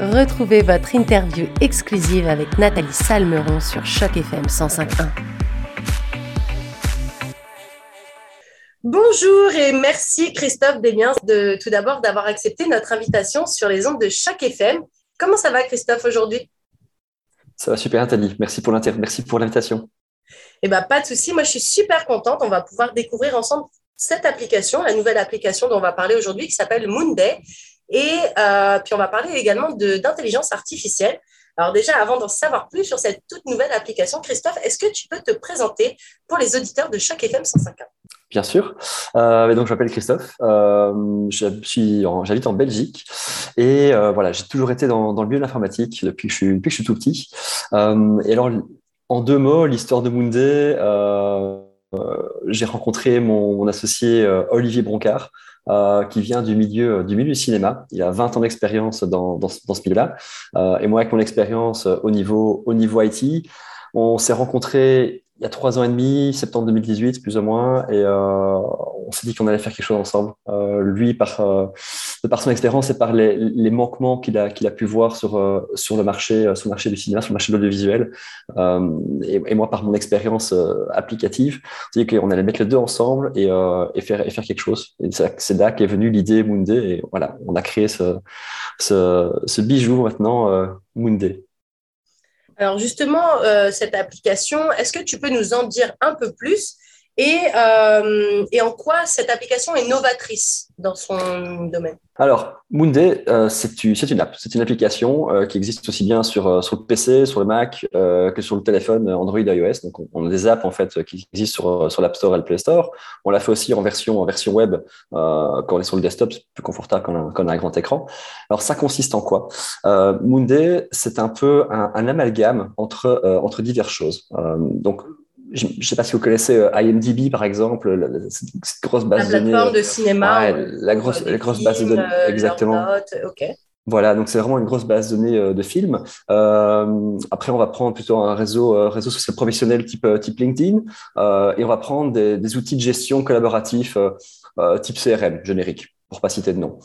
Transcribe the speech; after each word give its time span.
Retrouvez 0.00 0.62
votre 0.62 0.94
interview 0.94 1.48
exclusive 1.60 2.28
avec 2.28 2.56
Nathalie 2.56 2.92
Salmeron 2.92 3.58
sur 3.58 3.84
Choc 3.84 4.16
FM 4.16 4.44
105.1. 4.46 5.08
Bonjour 8.84 9.50
et 9.56 9.72
merci 9.72 10.32
Christophe 10.32 10.80
Desliens 10.80 11.14
de 11.24 11.58
tout 11.60 11.68
d'abord 11.70 12.00
d'avoir 12.00 12.26
accepté 12.26 12.68
notre 12.68 12.92
invitation 12.92 13.44
sur 13.44 13.68
les 13.68 13.88
ondes 13.88 14.00
de 14.00 14.08
Choc 14.08 14.40
FM. 14.40 14.84
Comment 15.18 15.36
ça 15.36 15.50
va 15.50 15.64
Christophe 15.64 16.04
aujourd'hui? 16.04 16.48
Ça 17.56 17.72
va 17.72 17.76
super 17.76 18.00
Nathalie, 18.00 18.36
merci 18.38 18.62
pour 18.62 18.72
merci 18.72 19.24
pour 19.24 19.40
l'invitation. 19.40 19.90
Eh 20.62 20.68
ben 20.68 20.82
pas 20.82 21.00
de 21.00 21.06
souci, 21.06 21.32
moi 21.32 21.42
je 21.42 21.50
suis 21.50 21.60
super 21.60 22.06
contente, 22.06 22.38
on 22.44 22.48
va 22.48 22.60
pouvoir 22.60 22.94
découvrir 22.94 23.36
ensemble 23.36 23.64
cette 23.96 24.24
application, 24.24 24.80
la 24.80 24.94
nouvelle 24.94 25.18
application 25.18 25.68
dont 25.68 25.78
on 25.78 25.80
va 25.80 25.92
parler 25.92 26.14
aujourd'hui 26.14 26.46
qui 26.46 26.52
s'appelle 26.52 26.86
Moonday. 26.86 27.40
Et 27.90 28.18
euh, 28.38 28.78
puis 28.80 28.94
on 28.94 28.98
va 28.98 29.08
parler 29.08 29.32
également 29.34 29.70
d'intelligence 29.70 30.52
artificielle. 30.52 31.20
Alors 31.56 31.72
déjà, 31.72 31.96
avant 31.96 32.18
d'en 32.18 32.28
savoir 32.28 32.68
plus 32.68 32.84
sur 32.84 32.98
cette 33.00 33.22
toute 33.28 33.44
nouvelle 33.46 33.72
application, 33.72 34.20
Christophe, 34.20 34.58
est-ce 34.62 34.78
que 34.78 34.90
tu 34.92 35.08
peux 35.08 35.20
te 35.20 35.32
présenter 35.32 35.96
pour 36.28 36.38
les 36.38 36.54
auditeurs 36.54 36.88
de 36.88 36.98
chaque 36.98 37.24
FM 37.24 37.42
105.1 37.42 37.72
Bien 38.30 38.42
sûr. 38.42 38.74
Euh, 39.16 39.54
donc, 39.54 39.66
je 39.66 39.72
m'appelle 39.72 39.90
Christophe. 39.90 40.36
Euh, 40.42 41.26
J'habite 41.30 42.46
en, 42.46 42.52
Belgique 42.52 43.06
et 43.56 43.92
euh, 43.92 44.12
voilà, 44.12 44.32
j'ai 44.32 44.44
toujours 44.44 44.70
été 44.70 44.86
dans, 44.86 45.14
dans 45.14 45.22
le 45.22 45.28
milieu 45.28 45.38
de 45.38 45.44
l'informatique 45.44 46.04
depuis 46.04 46.28
depuis 46.28 46.60
que 46.62 46.70
je 46.70 46.74
suis 46.74 46.84
tout 46.84 46.94
petit. 46.94 47.30
Et 47.72 48.32
alors, 48.32 48.50
en 49.08 49.20
deux 49.20 49.38
mots, 49.38 49.66
l'histoire 49.66 50.02
de. 50.02 50.10
Euh, 50.78 51.58
j'ai 52.48 52.66
rencontré 52.66 53.18
mon, 53.18 53.56
mon 53.56 53.66
associé 53.66 54.26
Olivier 54.50 54.82
Broncard, 54.82 55.30
euh, 55.68 56.04
qui 56.04 56.20
vient 56.20 56.42
du 56.42 56.56
milieu 56.56 57.04
du 57.04 57.16
milieu 57.16 57.30
du 57.30 57.34
cinéma. 57.34 57.86
Il 57.90 58.02
a 58.02 58.10
20 58.10 58.36
ans 58.36 58.40
d'expérience 58.40 59.04
dans, 59.04 59.38
dans, 59.38 59.48
ce 59.48 59.80
milieu-là. 59.84 60.16
Euh, 60.56 60.78
et 60.78 60.86
moi, 60.86 61.00
avec 61.00 61.12
mon 61.12 61.18
expérience 61.18 61.86
au 61.86 62.10
niveau 62.10 62.62
au 62.66 62.74
niveau 62.74 63.02
IT, 63.02 63.46
on 63.94 64.18
s'est 64.18 64.32
rencontrés 64.32 65.24
il 65.38 65.44
y 65.44 65.46
a 65.46 65.50
trois 65.50 65.78
ans 65.78 65.84
et 65.84 65.88
demi, 65.88 66.34
septembre 66.34 66.66
2018 66.66 67.22
plus 67.22 67.36
ou 67.36 67.42
moins, 67.42 67.86
et 67.88 67.96
euh, 67.96 68.58
on 68.58 69.12
s'est 69.12 69.26
dit 69.26 69.34
qu'on 69.34 69.46
allait 69.46 69.58
faire 69.58 69.72
quelque 69.72 69.86
chose 69.86 69.98
ensemble. 69.98 70.32
Euh, 70.48 70.82
lui, 70.82 71.14
par, 71.14 71.40
euh, 71.40 71.66
par 72.26 72.42
son 72.42 72.50
expérience 72.50 72.90
et 72.90 72.98
par 72.98 73.12
les, 73.12 73.70
manquements 73.70 74.18
qu'il 74.18 74.36
a, 74.38 74.50
qu'il 74.50 74.66
a 74.66 74.70
pu 74.70 74.84
voir 74.84 75.14
sur, 75.14 75.36
euh, 75.36 75.60
sur 75.74 75.96
le 75.96 76.02
marché, 76.02 76.46
euh, 76.46 76.54
sur 76.54 76.68
le 76.68 76.70
marché 76.70 76.90
du 76.90 76.96
cinéma, 76.96 77.20
sur 77.20 77.30
le 77.30 77.34
marché 77.34 77.52
de 77.52 77.56
l'audiovisuel, 77.56 78.10
et, 79.24 79.40
et, 79.46 79.54
moi 79.54 79.70
par 79.70 79.84
mon 79.84 79.94
expérience 79.94 80.54
applicative, 80.92 81.60
on 81.62 81.92
s'est 81.92 82.04
dit 82.04 82.06
qu'on 82.06 82.30
allait 82.30 82.42
mettre 82.42 82.60
les 82.60 82.66
deux 82.66 82.76
ensemble 82.76 83.32
et, 83.36 83.48
et, 83.94 84.00
faire, 84.00 84.26
et 84.26 84.30
faire 84.30 84.44
quelque 84.44 84.60
chose. 84.60 84.96
C'est 85.10 85.54
là 85.54 85.72
qu'est 85.72 85.86
venue 85.86 86.10
l'idée 86.10 86.42
Moonday, 86.42 86.90
et 86.90 87.02
voilà, 87.10 87.36
on 87.46 87.54
a 87.54 87.62
créé 87.62 87.88
ce, 87.88 88.16
ce, 88.78 89.60
bijou 89.60 90.02
maintenant, 90.02 90.50
Moonday. 90.94 91.44
Alors 92.58 92.78
justement, 92.78 93.40
euh, 93.42 93.70
cette 93.70 93.94
application, 93.94 94.72
est-ce 94.72 94.92
que 94.92 95.02
tu 95.02 95.20
peux 95.20 95.30
nous 95.30 95.54
en 95.54 95.62
dire 95.62 95.92
un 96.00 96.14
peu 96.14 96.32
plus 96.32 96.76
et, 97.18 97.38
euh, 97.54 98.46
et 98.52 98.60
en 98.60 98.70
quoi 98.70 99.04
cette 99.04 99.28
application 99.28 99.74
est 99.74 99.88
novatrice 99.88 100.68
dans 100.78 100.94
son 100.94 101.64
domaine? 101.64 101.98
Alors, 102.20 102.64
Moonday, 102.70 103.24
euh, 103.28 103.48
c'est 103.48 103.84
une 103.84 104.20
app, 104.20 104.34
c'est 104.38 104.54
une 104.54 104.60
application 104.60 105.30
euh, 105.30 105.46
qui 105.46 105.56
existe 105.56 105.88
aussi 105.88 106.04
bien 106.04 106.24
sur, 106.24 106.48
euh, 106.48 106.62
sur 106.62 106.76
le 106.76 106.82
PC, 106.82 107.26
sur 107.26 107.38
le 107.38 107.46
Mac 107.46 107.86
euh, 107.94 108.32
que 108.32 108.42
sur 108.42 108.56
le 108.56 108.62
téléphone 108.62 109.08
Android 109.08 109.38
iOS. 109.38 109.84
Donc, 109.84 110.00
on, 110.12 110.26
a 110.26 110.28
des 110.28 110.48
apps 110.48 110.64
en 110.64 110.72
fait 110.72 111.04
qui 111.04 111.28
existent 111.32 111.62
sur, 111.62 111.92
sur 111.92 112.02
l'App 112.02 112.16
Store 112.16 112.34
et 112.34 112.38
le 112.38 112.44
Play 112.44 112.58
Store. 112.58 112.90
On 113.24 113.30
l'a 113.30 113.38
fait 113.38 113.52
aussi 113.52 113.72
en 113.72 113.82
version, 113.82 114.20
en 114.20 114.24
version 114.24 114.52
web 114.52 114.76
quand 115.10 115.66
on 115.70 115.80
est 115.80 115.84
sur 115.84 115.96
le 115.96 116.02
desktop, 116.02 116.32
c'est 116.32 116.42
plus 116.54 116.62
confortable 116.62 117.04
quand 117.04 117.14
on, 117.14 117.28
a, 117.28 117.32
quand 117.32 117.46
a 117.48 117.52
un 117.52 117.56
grand 117.56 117.76
écran. 117.76 118.06
Alors, 118.50 118.62
ça 118.62 118.74
consiste 118.74 119.14
en 119.14 119.20
quoi? 119.20 119.48
Moonday, 119.84 120.88
c'est 120.90 121.18
un 121.18 121.28
peu 121.28 121.66
un, 121.70 121.92
un 121.94 122.08
amalgame 122.08 122.72
entre, 122.76 123.22
entre 123.42 123.62
diverses 123.62 123.92
choses. 123.92 124.28
donc, 124.56 125.02
je 125.52 125.66
ne 125.66 125.82
sais 125.82 125.96
pas 125.96 126.04
si 126.04 126.12
vous 126.12 126.18
connaissez 126.18 126.56
euh, 126.56 126.70
IMDb 126.74 127.30
par 127.30 127.44
exemple, 127.44 128.28
cette 128.30 128.82
grosse 128.82 129.04
base 129.04 129.28
de 129.28 129.32
données. 129.32 129.50
La 129.52 129.58
plateforme 129.58 129.76
de 129.76 129.82
cinéma. 129.82 130.50
la 130.52 130.96
grosse, 130.96 131.24
la 131.24 131.38
grosse 131.38 131.62
base 131.62 131.82
de 131.82 131.88
données, 131.88 132.02
euh, 132.02 132.28
exactement. 132.28 132.84
Voilà, 133.88 134.14
donc 134.14 134.28
c'est 134.28 134.38
vraiment 134.38 134.58
une 134.58 134.66
grosse 134.66 134.84
base 134.84 135.10
de 135.10 135.16
données 135.16 135.38
euh, 135.38 135.54
de 135.54 135.62
films. 135.62 136.04
Euh, 136.30 137.18
après, 137.30 137.50
on 137.52 137.56
va 137.56 137.68
prendre 137.68 137.94
plutôt 137.94 138.18
un 138.18 138.34
réseau, 138.34 138.76
euh, 138.76 138.90
réseau 138.90 139.08
social 139.08 139.34
professionnel 139.34 139.86
type, 139.86 140.06
type 140.20 140.38
LinkedIn 140.38 140.80
et 141.56 141.64
on 141.64 141.68
va 141.68 141.78
prendre 141.78 142.12
des, 142.12 142.36
des 142.36 142.56
outils 142.58 142.76
de 142.76 142.82
gestion 142.82 143.24
collaboratifs 143.24 143.96
type 144.82 144.96
CRM 144.96 145.40
générique, 145.44 145.96
pour 146.10 146.20
pas 146.20 146.28
citer 146.28 146.52
de 146.52 146.58
nom. 146.58 146.78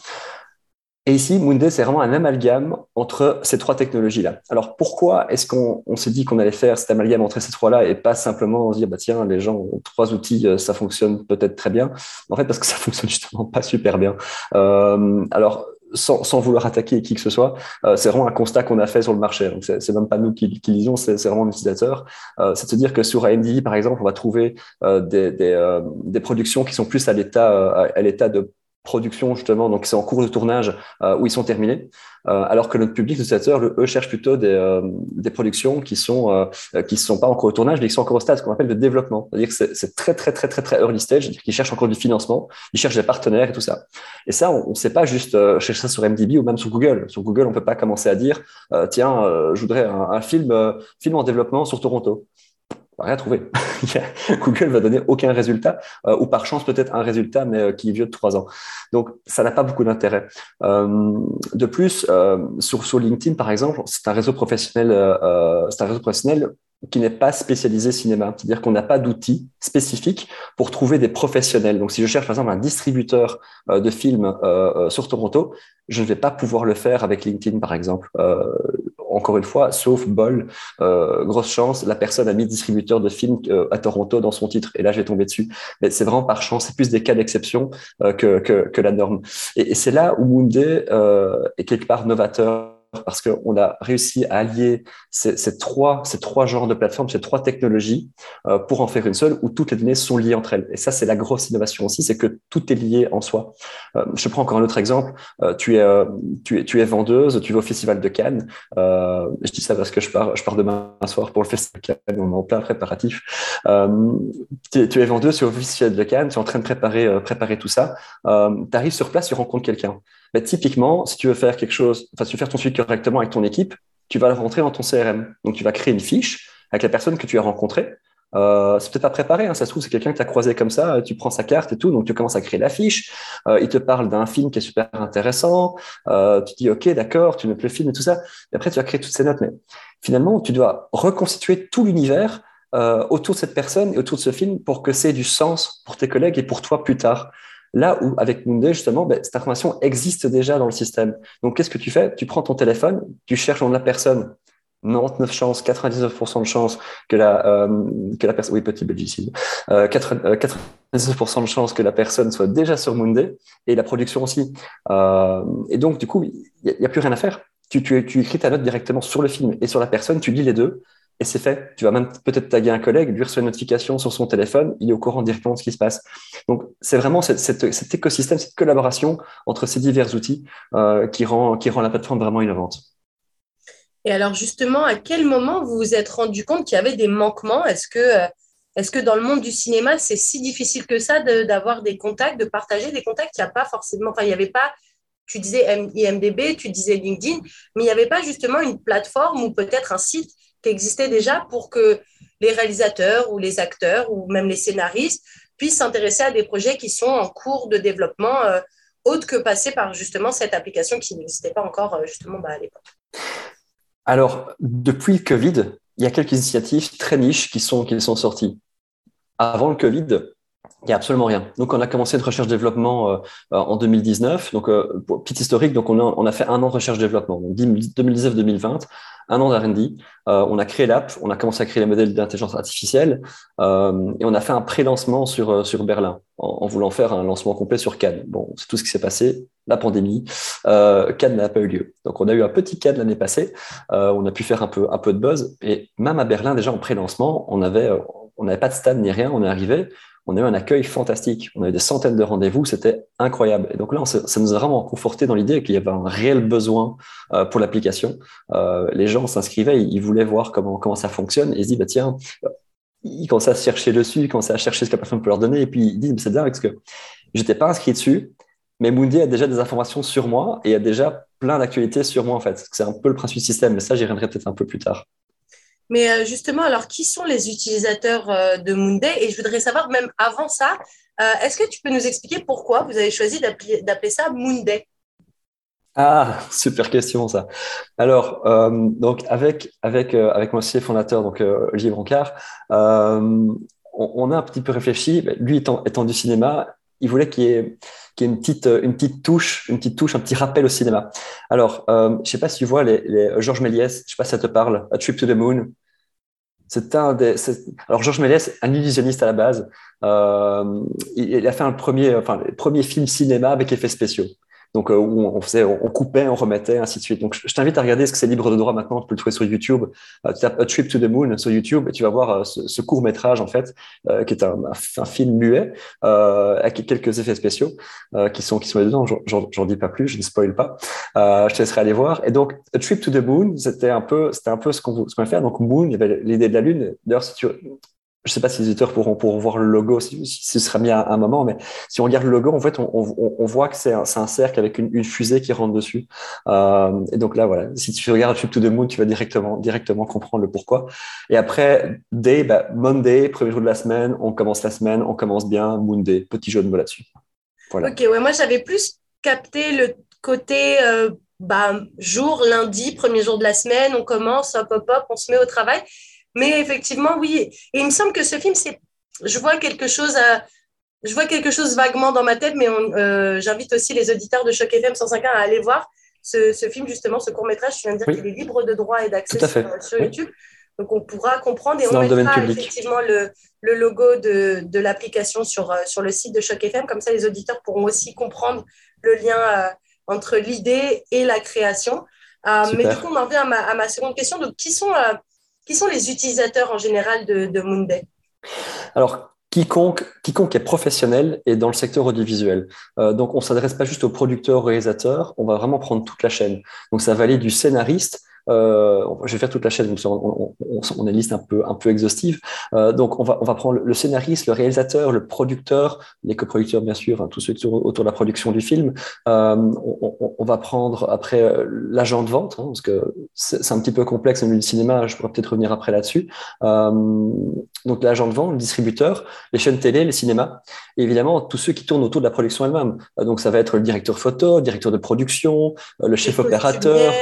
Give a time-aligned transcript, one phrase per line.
[1.06, 4.40] Et ici, Moonday, c'est vraiment un amalgame entre ces trois technologies-là.
[4.50, 7.84] Alors, pourquoi est-ce qu'on on s'est dit qu'on allait faire cet amalgame entre ces trois-là
[7.84, 11.58] et pas simplement dire, bah, tiens, les gens ont trois outils, euh, ça fonctionne peut-être
[11.58, 11.92] très bien.
[12.30, 14.16] En fait, parce que ça fonctionne justement pas super bien.
[14.56, 17.56] Euh, alors, sans, sans, vouloir attaquer qui que ce soit,
[17.86, 19.50] euh, c'est vraiment un constat qu'on a fait sur le marché.
[19.50, 22.06] Donc, c'est même pas nous qui, qui lisons, c'est vraiment l'utilisateur.
[22.40, 25.31] Euh, c'est de se dire que sur AMD, par exemple, on va trouver euh, des,
[25.31, 28.52] des, euh, des, productions qui sont plus à l'état à l'état de
[28.83, 31.89] production justement, donc c'est en cours de tournage euh, où ils sont terminés,
[32.27, 36.31] euh, alors que notre public utilisateur, eux, cherche plutôt des, euh, des productions qui sont
[36.31, 38.51] euh, qui sont pas encore au tournage, mais qui sont encore au stade, ce qu'on
[38.51, 39.29] appelle de développement.
[39.29, 41.95] C'est-à-dire que c'est très très très très très early stage, c'est-à-dire qu'ils cherchent encore du
[41.95, 43.85] financement, ils cherchent des partenaires et tout ça.
[44.27, 46.69] Et ça, on ne sait pas juste euh, chercher ça sur MDB ou même sur
[46.69, 47.05] Google.
[47.07, 48.41] Sur Google, on peut pas commencer à dire
[48.89, 49.23] tiens,
[49.53, 50.53] je voudrais un, un film
[51.00, 52.25] film en développement sur Toronto
[53.00, 53.42] rien trouvé.
[54.42, 57.90] Google va donner aucun résultat, euh, ou par chance peut-être un résultat, mais euh, qui
[57.90, 58.46] est vieux de trois ans.
[58.92, 60.28] Donc, ça n'a pas beaucoup d'intérêt.
[60.64, 61.18] Euh,
[61.54, 62.06] de plus,
[62.59, 64.90] sur, sur LinkedIn, par exemple, c'est un réseau professionnel,
[65.70, 66.50] c'est un réseau professionnel
[66.92, 68.34] qui n'est pas spécialisé cinéma.
[68.36, 70.28] C'est-à-dire qu'on n'a pas d'outils spécifiques
[70.58, 71.80] pour trouver des professionnels.
[71.80, 73.40] Donc, si je cherche, par exemple, un distributeur
[73.70, 74.36] de films
[74.90, 75.54] sur Toronto,
[75.88, 78.10] je ne vais pas pouvoir le faire avec LinkedIn, par exemple.
[79.16, 80.47] Encore une fois, sauf bol,
[80.79, 83.40] grosse chance, la personne a mis distributeur de films
[83.72, 84.72] à Toronto dans son titre.
[84.75, 85.50] Et là, je vais tomber dessus.
[85.81, 86.66] Mais c'est vraiment par chance.
[86.66, 87.69] C'est plus des cas d'exception
[88.00, 89.22] que, que, que, la norme.
[89.56, 90.85] Et, et c'est là où Moonday
[91.57, 92.72] est quelque part novateur
[93.06, 97.42] parce qu'on a réussi à allier ces, trois, ces trois genres de plateformes, ces trois
[97.42, 98.09] technologies
[98.48, 100.68] euh, pour en faire une seule où toutes les données sont liées entre elles.
[100.72, 103.54] Et ça, c'est la grosse innovation aussi, c'est que tout est lié en soi.
[103.96, 105.14] Euh, je prends encore un autre exemple.
[105.42, 106.06] Euh, tu, es, euh,
[106.44, 108.48] tu, es, tu es vendeuse, tu vas au Festival de Cannes.
[108.78, 111.81] Euh, je dis ça parce que je pars, je pars demain soir pour le Festival
[111.81, 113.22] de Cannes, on est en plein préparatif.
[113.68, 114.12] Euh,
[114.72, 116.63] tu, tu, es vendeuse, tu es au Festival de Cannes, tu es en train de
[116.63, 117.96] préparer, préparer tout ça.
[118.25, 118.30] tu
[118.74, 120.00] arrives sur place, tu rencontres quelqu'un.
[120.33, 122.75] Mais typiquement, si tu veux faire quelque chose, enfin, si tu veux faire ton suivi
[122.75, 123.75] correctement avec ton équipe,
[124.09, 125.33] tu vas le rentrer dans ton CRM.
[125.44, 127.95] Donc, tu vas créer une fiche avec la personne que tu as rencontrée.
[128.35, 130.56] Euh, c'est peut-être pas préparé, hein, ça se trouve, c'est quelqu'un que tu as croisé
[130.56, 133.13] comme ça, tu prends sa carte et tout, donc tu commences à créer la fiche,
[133.47, 135.75] euh, il te parle d'un film qui est super intéressant,
[136.07, 138.77] euh, tu dis ok, d'accord, tu notes le film et tout ça, et après tu
[138.77, 139.51] vas créer toutes ces notes, mais
[140.01, 142.41] finalement, tu dois reconstituer tout l'univers
[142.74, 145.83] euh, autour de cette personne et autour de ce film pour que c'est du sens
[145.86, 147.31] pour tes collègues et pour toi plus tard.
[147.74, 151.16] Là où, avec Moonday, justement, ben, cette information existe déjà dans le système.
[151.42, 152.14] Donc, qu'est-ce que tu fais?
[152.16, 154.36] Tu prends ton téléphone, tu cherches dans la personne
[154.84, 156.78] 99 chances, 99% de chances
[157.08, 157.68] que la, euh,
[158.20, 159.36] que la personne, oui, petit belgicide,
[159.70, 160.58] euh, 99%
[160.94, 163.38] euh, de chances que la personne soit déjà sur Monday
[163.68, 164.54] et la production aussi.
[164.90, 167.42] Euh, et donc, du coup, il n'y a, plus rien à faire.
[167.70, 170.31] Tu, tu, tu écris ta note directement sur le film et sur la personne, tu
[170.31, 170.84] lis les deux
[171.19, 171.75] et c'est fait.
[171.77, 174.89] Tu vas même peut-être taguer un collègue, lui reçoit une notification sur son téléphone, il
[174.89, 176.04] est au courant directement de ce qui se passe.
[176.48, 180.44] Donc, c'est vraiment cet écosystème, cette collaboration entre ces divers outils
[180.74, 182.80] euh, qui, rend, la plateforme vraiment innovante.
[184.06, 187.07] Et alors justement, à quel moment vous vous êtes rendu compte qu'il y avait des
[187.07, 187.63] manquements?
[187.65, 188.27] Est-ce que, euh,
[188.75, 192.38] est que dans le monde du cinéma, c'est si difficile que ça d'avoir des contacts,
[192.38, 193.38] de partager des contacts?
[193.38, 194.74] Il n'y a pas forcément, enfin, il n'y avait pas,
[195.25, 197.39] tu disais IMDB, tu disais LinkedIn,
[197.75, 200.31] mais il n'y avait pas justement une plateforme ou peut-être un site
[200.63, 202.00] qui existait déjà pour que
[202.42, 205.24] les réalisateurs ou les acteurs ou même les scénaristes
[205.57, 208.60] puissent s'intéresser à des projets qui sont en cours de développement, euh,
[209.06, 212.60] autre que passer par justement cette application qui n'existait pas encore euh, justement bah, à
[212.60, 212.83] l'époque.
[214.06, 218.15] Alors, depuis le Covid, il y a quelques initiatives très niches qui sont, qui sont
[218.15, 218.60] sorties.
[219.38, 220.07] Avant le Covid,
[220.81, 221.51] il n'y a absolument rien.
[221.57, 223.18] Donc, on a commencé une recherche-développement euh,
[223.51, 224.54] en 2019.
[224.54, 228.80] Donc, euh, petit historique, donc on a, on a fait un an de recherche-développement, 2019-2020
[229.30, 229.96] un an d'R&D.
[230.30, 233.22] Euh, on a créé l'app, on a commencé à créer les modèles d'intelligence artificielle
[233.60, 237.24] euh, et on a fait un pré-lancement sur, euh, sur Berlin en, voulant faire un
[237.24, 238.24] lancement complet sur Cannes.
[238.28, 240.24] Bon, c'est tout ce qui s'est passé, la pandémie.
[240.64, 241.94] Cannes n'a pas eu lieu.
[242.06, 243.54] Donc on a eu un petit Cannes l'année passée,
[243.90, 246.72] on a pu faire un peu, un peu de buzz et même à Berlin déjà
[246.72, 247.62] en pré-lancement, on
[248.38, 249.90] on n'avait pas de stand ni rien, on est arrivé,
[250.25, 251.50] on a eu un accueil fantastique.
[251.56, 253.68] On a eu des centaines de rendez-vous, c'était incroyable.
[253.74, 256.48] Et donc là, ça nous a vraiment conforté dans l'idée qu'il y avait un réel
[256.48, 256.96] besoin
[257.34, 258.20] euh, pour l'application.
[258.54, 261.78] Euh, les gens s'inscrivaient, ils, voulaient voir comment, comment ça fonctionne et ils se disent,
[261.78, 262.16] bah, tiens,
[263.04, 265.40] ils commençaient à chercher dessus, ils commençaient à chercher ce que la personne peut leur
[265.40, 266.80] donner et puis ils disent, c'est bien parce que
[267.34, 268.31] j'étais pas inscrit dessus,
[268.80, 272.36] mais Mundi a déjà des informations sur moi et a déjà plein d'actualités sur moi
[272.36, 272.66] en fait.
[272.72, 274.80] C'est un peu le principe du système, mais ça, j'y reviendrai peut-être un peu plus
[274.80, 275.06] tard.
[275.89, 279.24] Mais euh, justement, alors, qui sont les utilisateurs euh, de Moonday?
[279.24, 280.77] Et je voudrais savoir, même avant ça,
[281.21, 284.88] euh, est-ce que tu peux nous expliquer pourquoi vous avez choisi d'appeler ça Moonday?
[285.95, 287.47] Ah, super question ça.
[288.00, 288.41] Alors,
[288.71, 292.33] donc avec avec associé fondateur, donc Olivier Brancard,
[292.71, 295.21] on, a un petit peu réfléchi.
[295.38, 297.77] Lui étant, étant du cinéma, il voulait qu'il y ait,
[298.21, 301.11] une, petite, une petite touche, une petite touche, un petit rappel au cinéma.
[301.50, 304.15] Alors, je ne sais pas si tu vois les, les Georges Méliès, je ne sais
[304.17, 305.67] pas si ça te parle, A Trip to the Moon.
[306.67, 307.35] C'est un des.
[307.88, 309.69] Alors Georges Méliès, un illusionniste à la base,
[310.03, 310.83] euh,
[311.15, 314.25] il, a fait un premier, enfin, premier film cinéma avec effets spéciaux
[314.74, 317.22] donc euh, où on faisait, on coupait, on remettait, ainsi de suite.
[317.22, 319.02] Donc je, t'invite à regarder ce que c'est libre de droit maintenant.
[319.02, 319.86] Tu peux le trouver sur YouTube.
[320.25, 322.44] Euh, tu tapes A Trip to the Moon sur YouTube et tu vas voir euh,
[322.44, 323.74] ce, court métrage en fait,
[324.28, 324.56] qui est un,
[325.06, 327.72] film muet avec quelques effets spéciaux
[328.34, 329.06] qui sont qui sont dedans.
[329.28, 330.78] J'en dis pas plus, je ne spoil pas.
[331.16, 332.22] je te laisserai aller voir.
[332.25, 335.06] Et donc A Trip to the Moon, c'était un peu c'était un peu ce qu'on
[335.06, 335.42] qu'on fait.
[335.42, 336.96] Donc Moon, il y avait l'idée de la lune.
[337.06, 337.48] D'ailleurs, si tu
[338.25, 340.90] je sais pas si les éditeurs pourront, pourront voir le logo, si, ce sera mis
[340.90, 341.58] à un moment, mais
[341.90, 344.28] si on regarde le logo, en fait, on, on, on voit que c'est un, un,
[344.28, 346.08] cercle avec une, une, fusée qui rentre dessus.
[346.48, 349.58] Euh, et donc là, voilà, si tu regardes Trip to the Moon, tu vas directement,
[349.58, 350.86] directement comprendre le pourquoi.
[351.30, 355.16] Et après, Day, bah, Monday, premier jour de la semaine, on commence la semaine, on
[355.16, 357.04] commence bien, Moon Day, petit jeu de mots là-dessus.
[357.72, 357.90] Voilà.
[357.90, 361.10] Ok, ouais, moi j'avais plus capté le côté euh,
[361.42, 365.30] bah, jour, lundi, premier jour de la semaine, on commence, hop, hop, hop, on se
[365.30, 365.82] met au travail.
[366.36, 367.50] Mais effectivement, oui.
[367.74, 368.80] Et il me semble que ce film, c'est,
[369.24, 370.46] je vois quelque chose à,
[371.04, 374.52] je vois quelque chose vaguement dans ma tête, mais euh, j'invite aussi les auditeurs de
[374.52, 375.90] Choc FM 105.1 à aller voir
[376.22, 377.75] ce, ce, film, justement, ce court-métrage.
[377.75, 379.38] Tu viens de dire qu'il est libre de droit et d'accès
[379.82, 380.30] sur, YouTube.
[380.80, 385.72] Donc, on pourra comprendre et on mettra effectivement le, le, logo de, de l'application sur,
[385.72, 386.88] euh, sur le site de Choc FM.
[386.88, 388.66] Comme ça, les auditeurs pourront aussi comprendre
[389.04, 389.68] le lien euh,
[390.08, 392.06] entre l'idée et la création.
[392.46, 394.40] mais du coup, on en revient à ma, à ma seconde question.
[394.40, 394.92] Donc, qui sont
[395.65, 398.03] qui sont les utilisateurs en général de, de Moonday
[398.96, 402.67] Alors, quiconque, quiconque est professionnel est dans le secteur audiovisuel.
[403.00, 406.03] Euh, donc, on ne s'adresse pas juste aux producteurs, aux réalisateurs, on va vraiment prendre
[406.03, 406.62] toute la chaîne.
[406.91, 410.81] Donc, ça va aller du scénariste euh, je vais faire toute la chaîne, on, on,
[410.97, 412.39] on, a une liste un peu, un peu exhaustive.
[412.73, 416.81] Euh, donc, on va, on va prendre le scénariste, le réalisateur, le producteur, les coproducteurs,
[416.81, 418.93] bien sûr, hein, tous ceux qui sont autour de la production du film.
[419.27, 423.79] Euh, on, on, va prendre après euh, l'agent de vente, hein, parce que c'est un
[423.79, 426.29] petit peu complexe au milieu du cinéma, je pourrais peut-être revenir après là-dessus.
[426.63, 426.91] Euh,
[427.85, 430.62] donc, l'agent de vente, le distributeur, les chaînes télé, les cinémas,
[430.97, 432.97] et évidemment, tous ceux qui tournent autour de la production elle-même.
[433.19, 437.13] Euh, donc, ça va être le directeur photo, le directeur de production, le chef opérateur,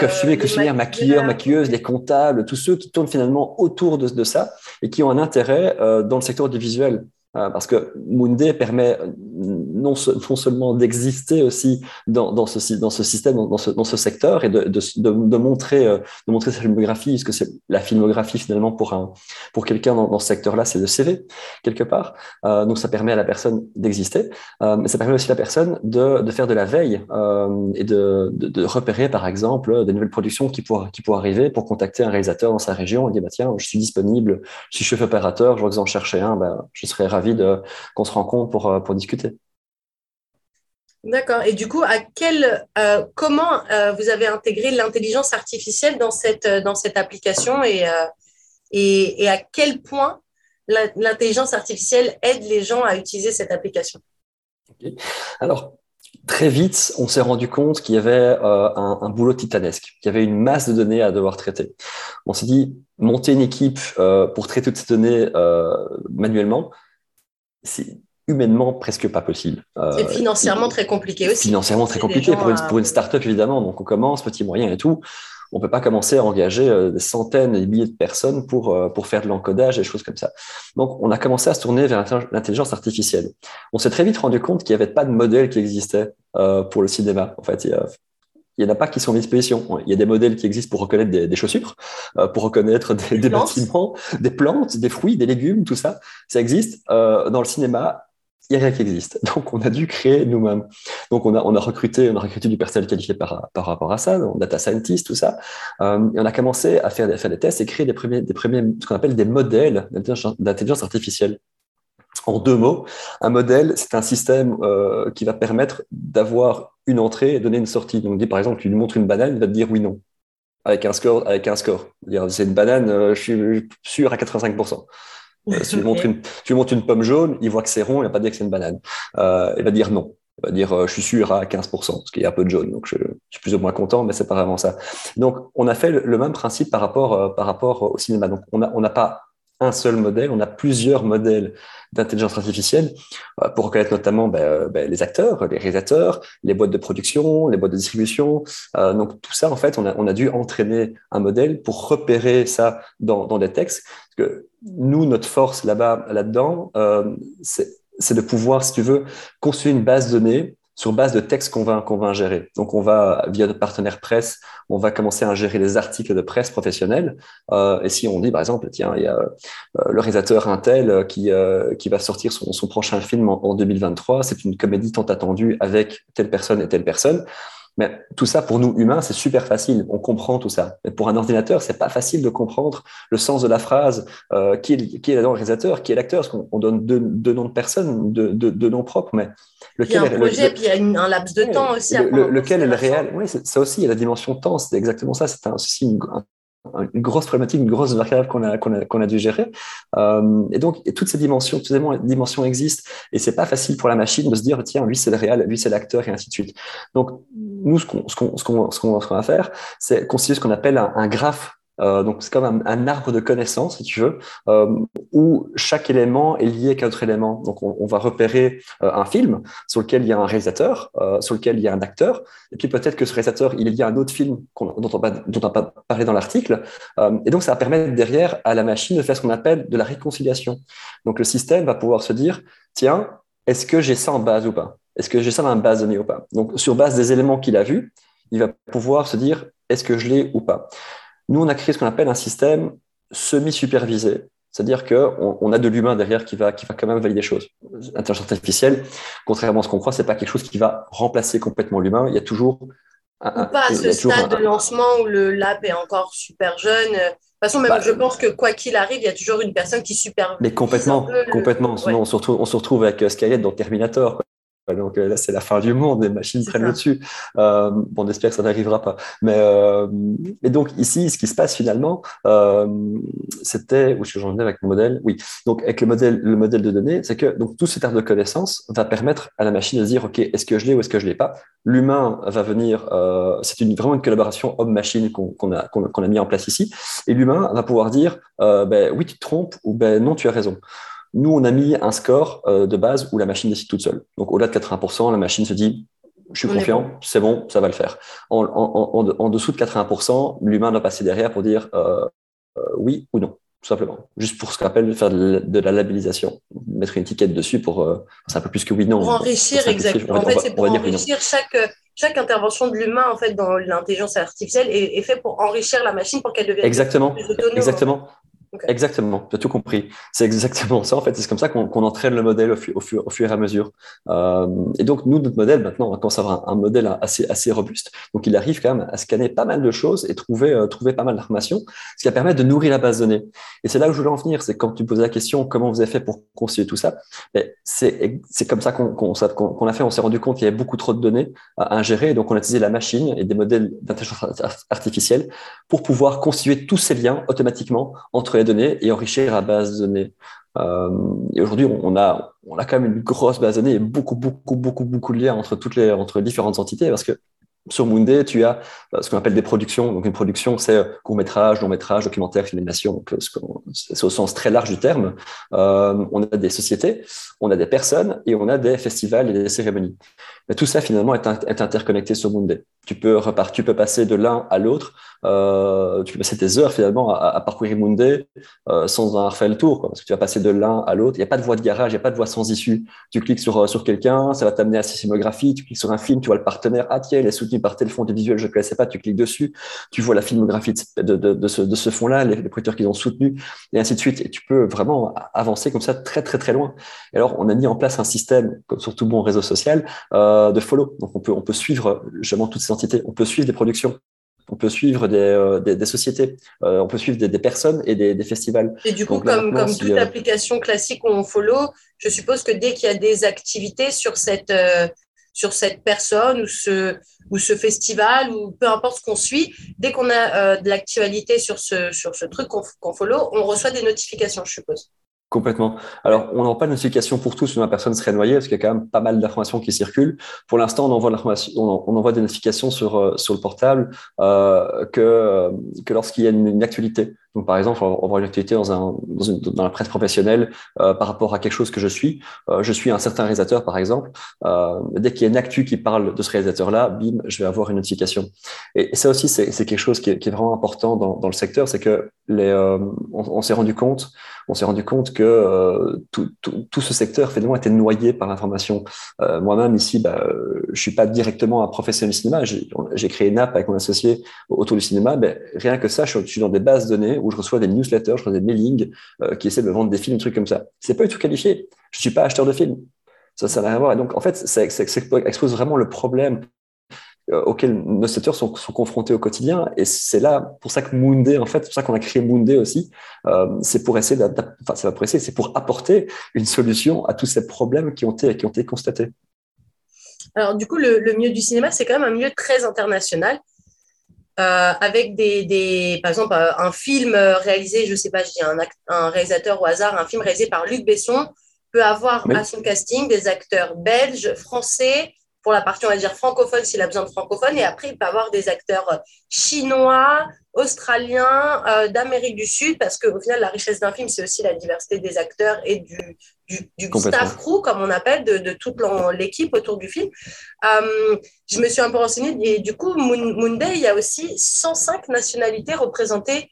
[0.00, 4.90] costumier, costumier maquilleurs, maquilleuses, les comptables, tous ceux qui tournent finalement autour de, ça et
[4.90, 7.06] qui ont un intérêt euh, dans le secteur audiovisuel.
[7.36, 8.98] Euh, parce que Moonday permet
[9.36, 9.94] non,
[10.30, 14.70] non seulement d'exister aussi dans, ce, système, dans ce, secteur, et de,
[15.06, 15.38] euh,
[16.26, 19.12] montrer sa filmographie, puisque c'est la filmographie finalement pour, un,
[19.52, 21.26] pour quelqu'un dans, ce secteur-là, c'est le CV,
[21.62, 22.14] quelque part.
[22.44, 24.30] Euh, donc ça permet à la personne d'exister,
[24.62, 27.84] euh, mais ça permet aussi à la personne de, faire de la veille euh, et
[27.84, 32.10] de, repérer, par exemple, des nouvelles productions qui pourraient, qui pourraient arriver pour contacter un
[32.10, 34.40] réalisateur dans sa région et dire, bah, tiens, je suis disponible,
[34.70, 37.25] je suis chef opérateur, je vois que vous en cherchez un, bah, je serais ravi
[37.94, 39.36] qu'on se rencontre pour, euh, pour discuter.
[41.04, 41.42] D'accord.
[41.42, 46.46] Et du coup, à quel, euh, comment euh, vous avez intégré l'intelligence artificielle dans cette,
[46.46, 47.84] dans cette application et,
[48.72, 50.20] et, et, à quel point
[50.66, 54.00] l'intelligence artificielle aide les gens à utiliser cette application?
[55.38, 55.74] Alors,
[56.26, 60.16] très vite, on s'est rendu compte qu'il y avait un, un, boulot titanesque, qu'il y
[60.16, 61.76] avait une masse de données à devoir traiter.
[62.26, 63.78] On s'est dit, monter une équipe
[64.34, 65.28] pour traiter toutes ces données
[66.10, 66.72] manuellement,
[67.66, 69.62] c'est humainement presque pas possible.
[69.78, 71.48] Euh, c'est financièrement très compliqué aussi.
[71.48, 73.60] Financièrement très compliqué pour une, pour une start-up, évidemment.
[73.60, 75.00] Donc, on commence, petit, moyen et tout.
[75.52, 78.74] On peut pas commencer à engager euh, des centaines et des milliers de personnes pour,
[78.74, 80.32] euh, pour faire de l'encodage et des choses comme ça.
[80.74, 83.28] Donc, on a commencé à se tourner vers l'intelligence artificielle.
[83.72, 86.12] On s'est très vite rendu compte qu'il n'y avait pas de modèle qui existait
[86.70, 87.34] pour le cinéma.
[87.38, 87.66] En fait,
[88.58, 89.78] il n'y en a pas qui sont à disposition.
[89.86, 91.76] Il y a des modèles qui existent pour reconnaître des, chaussures,
[92.34, 96.00] pour reconnaître des, des bâtiments, des plantes, des fruits, des légumes, tout ça.
[96.28, 96.82] Ça existe.
[96.88, 98.06] dans le cinéma,
[98.48, 99.18] il n'y a rien qui existe.
[99.34, 100.64] Donc, on a dû créer nous-mêmes.
[101.10, 103.92] Donc, on a, on a recruté, on a recruté du personnel qualifié par, par rapport
[103.92, 105.38] à ça, data scientist, tout ça.
[105.80, 108.34] Euh, et on a commencé à faire, faire des tests et créer des premiers, des
[108.34, 111.38] premiers, ce qu'on appelle des modèles d'intelligence artificielle.
[112.26, 112.86] En deux mots,
[113.20, 117.66] un modèle, c'est un système euh, qui va permettre d'avoir une entrée et donner une
[117.66, 118.00] sortie.
[118.00, 120.00] Donc, dit par exemple, tu lui montres une banane, il va te dire oui, non.
[120.64, 121.86] Avec un score, avec un score.
[122.28, 124.86] C'est une banane, euh, je suis sûr à 85%.
[125.48, 127.82] Euh, si tu, lui montres une, tu montres une pomme jaune, il voit que c'est
[127.82, 128.80] rond, il va pas dire que c'est une banane.
[129.16, 130.16] Il va dire non.
[130.38, 132.50] Il va dire je suis sûr à 15%, parce qu'il y a un peu de
[132.50, 132.70] jaune.
[132.70, 132.96] Donc je,
[133.30, 134.76] suis plus ou moins content, mais c'est pas vraiment ça.
[135.16, 138.28] Donc on a fait le, même principe par rapport, par rapport au cinéma.
[138.28, 139.26] Donc on n'a on pas
[139.60, 141.54] un seul modèle, on a plusieurs modèles
[141.92, 142.92] d'intelligence artificielle
[143.42, 147.56] euh, pour reconnaître notamment ben, ben, les acteurs, les réalisateurs, les boîtes de production, les
[147.56, 148.44] boîtes de distribution.
[148.76, 152.80] Euh, donc tout ça, en fait, on a, dû entraîner un modèle pour repérer ça
[153.00, 153.84] dans, dans des textes.
[154.16, 159.04] Que nous, notre force là-bas, là-dedans, euh, c'est de pouvoir, si tu veux,
[159.40, 162.50] construire une base de données sur base de textes qu'on va, qu'on va ingérer.
[162.54, 166.20] Donc, on va, via notre partenaire presse, on va commencer à ingérer les articles de
[166.20, 167.16] presse professionnels.
[167.50, 169.26] Euh, et si on dit, par exemple, tiens, il y a euh,
[169.88, 174.22] le réalisateur Intel qui, euh, qui va sortir son, son prochain film en, en 2023,
[174.22, 177.24] c'est une comédie tant attendue avec telle personne et telle personne.
[177.78, 179.84] Mais tout ça, pour nous humains, c'est super facile.
[179.90, 180.78] On comprend tout ça.
[180.84, 184.56] Mais pour un ordinateur, c'est pas facile de comprendre le sens de la phrase, euh,
[184.56, 187.44] qui, est, qui est le réalisateur, qui est l'acteur, parce qu'on donne deux, deux, noms
[187.44, 189.28] de personnes, deux, deux, noms propres, mais
[189.76, 191.96] lequel il y a un projet, puis il y a un laps de temps aussi.
[191.96, 193.12] lequel est le réel?
[193.14, 194.58] Oui, ça aussi, il y a la dimension temps.
[194.58, 195.26] C'est exactement ça.
[195.26, 195.98] C'est aussi une,
[196.94, 199.50] une grosse problématique, une grosse variable qu'on a, a, a dû gérer.
[199.96, 202.88] Euh, et donc, toutes ces dimensions, toutes ces dimensions existent.
[203.12, 205.44] Et c'est pas facile pour la machine de se dire, tiens, lui, c'est le réel,
[205.46, 206.56] lui, c'est l'acteur, et ainsi de suite.
[206.94, 210.50] Donc, nous, ce qu'on, ce qu'on, ce qu'on, ce va faire, c'est constituer ce qu'on
[210.50, 214.18] appelle un graphe euh, donc c'est comme un, arbre de connaissances, si tu veux,
[214.48, 214.78] euh,
[215.12, 217.42] où chaque élément est lié qu'à un autre élément.
[217.44, 220.90] Donc on, on va repérer euh, un film sur lequel il y a un réalisateur,
[220.96, 223.68] euh, sur lequel il y a un acteur, et puis peut-être que ce réalisateur, il
[223.68, 226.62] est lié à un autre film dont on, dont on a pas parlé dans l'article.
[226.98, 229.68] Euh, et donc ça va permettre derrière à la machine de faire ce qu'on appelle
[229.68, 230.60] de la réconciliation.
[231.04, 232.42] Donc le système va pouvoir se dire,
[232.74, 233.08] tiens,
[233.46, 234.78] est-ce que j'ai ça en base ou pas?
[234.96, 236.26] Est-ce que j'ai ça dans la base de données ou pas?
[236.32, 237.92] Donc sur base des éléments qu'il a vus,
[238.30, 240.68] il va pouvoir se dire, est-ce que je l'ai ou pas?
[241.28, 242.72] Nous, on a créé ce qu'on appelle un système
[243.10, 244.24] semi-supervisé.
[244.50, 247.26] C'est-à-dire qu'on on a de l'humain derrière qui va, qui va quand même valider des
[247.26, 247.48] choses.
[247.94, 248.84] L'intelligence artificielle,
[249.26, 252.06] contrairement à ce qu'on croit, c'est pas quelque chose qui va remplacer complètement l'humain.
[252.08, 252.60] Il y a toujours
[253.20, 256.92] un, Ou pas à ce stade de lancement où le lab est encore super jeune.
[256.92, 259.42] De toute façon, même bah, je pense que quoi qu'il arrive, il y a toujours
[259.42, 260.38] une personne qui supervise.
[260.40, 261.76] Mais complètement, complètement.
[261.76, 264.22] Sinon, on, se retrouve, on se retrouve avec euh, Skynet dans Terminator.
[264.74, 267.00] Donc là, c'est la fin du monde, les machines prennent le dessus.
[267.38, 268.96] Euh, bon, on espère que ça n'arrivera pas.
[269.22, 269.86] Mais euh,
[270.42, 272.66] et donc ici, ce qui se passe finalement, euh,
[273.42, 275.00] c'était où est-ce que j'en venais avec mon modèle?
[275.04, 275.16] Oui.
[275.46, 278.00] Donc avec le modèle, le modèle de données, c'est que donc tout cet art de
[278.00, 280.88] connaissance va permettre à la machine de dire, ok, est-ce que je l'ai ou est-ce
[280.88, 281.34] que je l'ai pas?
[281.64, 282.88] L'humain va venir.
[282.92, 286.48] Euh, c'est une, vraiment une collaboration homme-machine qu'on qu'on a qu'on a mis en place
[286.48, 286.72] ici,
[287.06, 290.28] et l'humain va pouvoir dire, euh, ben oui, tu te trompes ou ben non, tu
[290.28, 290.56] as raison.
[291.16, 294.04] Nous, on a mis un score euh, de base où la machine décide toute seule.
[294.18, 295.86] Donc, au-delà de 80%, la machine se dit,
[296.32, 297.98] je suis confiant, c'est bon, ça va le faire.
[298.30, 302.04] En, dessous de 80%, l'humain doit passer derrière pour dire euh,
[302.58, 303.28] euh, oui ou non.
[303.28, 304.08] tout simplement.
[304.16, 307.82] Juste pour ce qu'on appelle faire de la, labellisation, mettre une étiquette dessus pour.
[307.82, 309.00] Euh, c'est un peu plus que oui, non.
[309.00, 310.18] Pour enrichir, exactement.
[310.18, 311.56] En fait, c'est pour enrichir chaque,
[311.94, 315.92] chaque intervention de l'humain en fait, dans l'intelligence artificielle est, est, fait pour enrichir la
[315.92, 317.12] machine pour qu'elle devienne exactement.
[317.12, 317.56] plus autonome.
[317.56, 318.08] Exactement.
[318.68, 319.88] Exactement, tu as tout compris.
[320.12, 321.16] C'est exactement ça, en fait.
[321.16, 323.70] C'est comme ça qu'on entraîne le modèle au, fur et à mesure.
[324.08, 324.46] Euh,
[324.78, 327.92] et donc, nous, notre modèle, maintenant, on commence à avoir un, modèle assez, robuste.
[328.14, 330.92] Donc, il arrive quand même à scanner pas mal de choses et trouver, euh, trouver
[330.92, 331.60] pas mal d'informations,
[331.96, 333.24] ce qui va permettre de nourrir la base de données.
[333.64, 334.42] Et c'est là où je voulais en venir.
[334.42, 336.96] C'est quand tu posais la question, comment vous avez fait pour constituer tout ça?
[337.64, 339.82] C'est comme ça qu'on a fait.
[339.82, 342.14] On s'est rendu compte qu'il y avait beaucoup trop de données à ingérer.
[342.14, 345.28] donc, on a utilisé la machine et des modèles d'intelligence artificielle
[345.68, 349.86] pour pouvoir constituer tous ces liens automatiquement entre les données et enrichir la base de
[349.86, 350.14] données.
[350.58, 350.90] Euh,
[351.34, 354.16] et aujourd'hui, on a, on a quand même une grosse base de données et beaucoup,
[354.16, 357.12] beaucoup, beaucoup, beaucoup de liens entre toutes les, entre différentes entités parce que
[357.68, 358.60] sur Moonday, tu as
[358.94, 359.92] euh, ce qu'on appelle des productions.
[359.92, 362.92] Donc, une production, c'est euh, court métrage, long métrage, documentaire, filmation.
[362.92, 363.14] Donc,
[363.72, 365.14] c'est au sens très large du terme.
[365.50, 367.04] on a des sociétés,
[367.40, 369.96] on a des personnes et on a des festivals et des cérémonies.
[370.48, 372.64] Mais tout ça, finalement, est, interconnecté sur Moonday.
[372.86, 373.20] Tu peux,
[373.52, 374.94] tu peux passer de l'un à l'autre
[375.24, 378.28] euh, tu peux passer tes heures finalement à, parcourir Monday
[378.68, 381.16] euh, sans en refaire le tour, parce que tu vas passer de l'un à l'autre.
[381.16, 382.50] Il n'y a pas de voie de garage, il n'y a pas de voie sans
[382.50, 382.84] issue.
[383.10, 385.90] Tu cliques sur, euh, sur quelqu'un, ça va t'amener à la sismographie, tu cliques sur
[385.90, 388.12] un film, tu vois le partenaire, ah tiens, il est soutenu par tel fond de
[388.12, 389.52] visuel, je ne connaissais pas, tu cliques dessus,
[389.90, 392.88] tu vois la filmographie de, de, de ce, de ce fond-là, les, les producteurs qu'ils
[392.88, 393.40] ont soutenu,
[393.72, 394.20] et ainsi de suite.
[394.20, 396.74] Et tu peux vraiment avancer comme ça très très très loin.
[397.12, 399.86] Et alors, on a mis en place un système, comme sur tout bon réseau social,
[400.12, 400.96] euh, de follow.
[401.00, 403.98] Donc, on peut, on peut suivre justement toutes ces entités, on peut suivre des productions
[404.48, 408.74] on peut suivre des, euh, sociétés, euh, on peut suivre des, personnes et des, festivals.
[408.84, 412.74] Et du coup, comme, toute euh, application classique où on follow, je suppose que dès
[412.74, 414.52] qu'il y a des activités sur cette,
[415.32, 416.96] sur cette personne ou ce,
[417.30, 421.58] ou ce festival ou peu importe ce qu'on suit, dès qu'on a de l'actualité sur
[421.58, 424.90] ce, sur ce truc qu'on follow, on reçoit des notifications, je suppose.
[425.28, 425.74] Complètement.
[426.04, 428.56] Alors, on n'a pas de notification pour tous, où la personne serait noyée, parce qu'il
[428.56, 430.18] y a quand même pas mal d'informations qui circulent.
[430.46, 431.10] Pour l'instant, on envoie,
[431.56, 433.90] on envoie des notifications sur, euh, sur le portable
[434.20, 435.50] euh, que,
[435.84, 437.14] que lorsqu'il y a une, actualité.
[437.36, 440.94] Donc, par exemple, va une actualité dans, un, dans, une, dans la presse professionnelle euh,
[440.94, 442.22] par rapport à quelque chose que je suis.
[442.48, 444.10] Euh, je suis un certain réalisateur, par exemple.
[444.46, 447.46] Euh, dès qu'il y a une actu qui parle de ce réalisateur-là, bim, je vais
[447.46, 448.30] avoir une notification.
[448.74, 451.34] Et, ça aussi, c'est quelque chose qui est, qui est, vraiment important dans, dans le
[451.34, 454.10] secteur, c'est que les, on, on s'est rendu compte
[454.48, 458.28] on s'est rendu compte que euh, tout, tout, tout, ce secteur finalement était noyé par
[458.28, 458.84] l'information.
[459.20, 460.24] Euh, Moi-même ici, bah,
[460.72, 462.44] je suis pas directement un professionnel du cinéma.
[462.44, 465.16] J'ai créé une app avec mon associé autour du cinéma.
[465.16, 467.68] Mais rien que ça, je suis dans des bases de données où je reçois des
[467.68, 468.90] newsletters, je reçois des mailings
[469.22, 470.66] euh, qui essaient de me vendre des films, des trucs comme ça.
[470.80, 471.68] C'est pas du tout qualifié.
[471.90, 472.78] Je suis pas acheteur de films.
[473.34, 473.92] Ça, ça n'a rien à voir.
[473.92, 476.40] Et donc, en fait, ça, expose vraiment le problème
[477.32, 479.68] euh, auxquels nos secteurs sont, confrontés au quotidien.
[479.76, 482.22] Et c'est là, pour ça que Moonday, en fait, c'est pour ça qu'on a créé
[482.22, 482.90] Moonday aussi,
[483.26, 484.22] euh, c'est pour essayer,
[484.62, 488.16] enfin, c'est pour essayer, c'est pour apporter une solution à tous ces problèmes qui ont
[488.16, 489.08] été constatés.
[490.36, 493.40] Alors, du coup, le, milieu du cinéma, c'est quand même un milieu très international.
[494.38, 498.56] Euh, avec des, des, par exemple, un film réalisé, je sais pas, je dis un,
[498.88, 501.28] un réalisateur au hasard, un film réalisé par Luc Besson
[501.72, 505.14] peut avoir à son casting des acteurs belges, français,
[505.46, 507.56] pour la partie, on va dire, francophone, s'il a besoin de francophone.
[507.56, 508.96] Et après, il peut avoir des acteurs euh,
[509.28, 514.42] chinois, australiens, euh, d'Amérique du Sud, parce qu'au final, la richesse d'un film, c'est aussi
[514.42, 518.74] la diversité des acteurs et du, du, staff crew, comme on appelle, de, de toute
[519.16, 520.10] l'équipe autour du film.
[520.64, 521.16] Euh,
[521.48, 522.36] je me suis un peu renseignée.
[522.42, 526.50] Et du coup, Monday, il y a aussi 105 nationalités représentées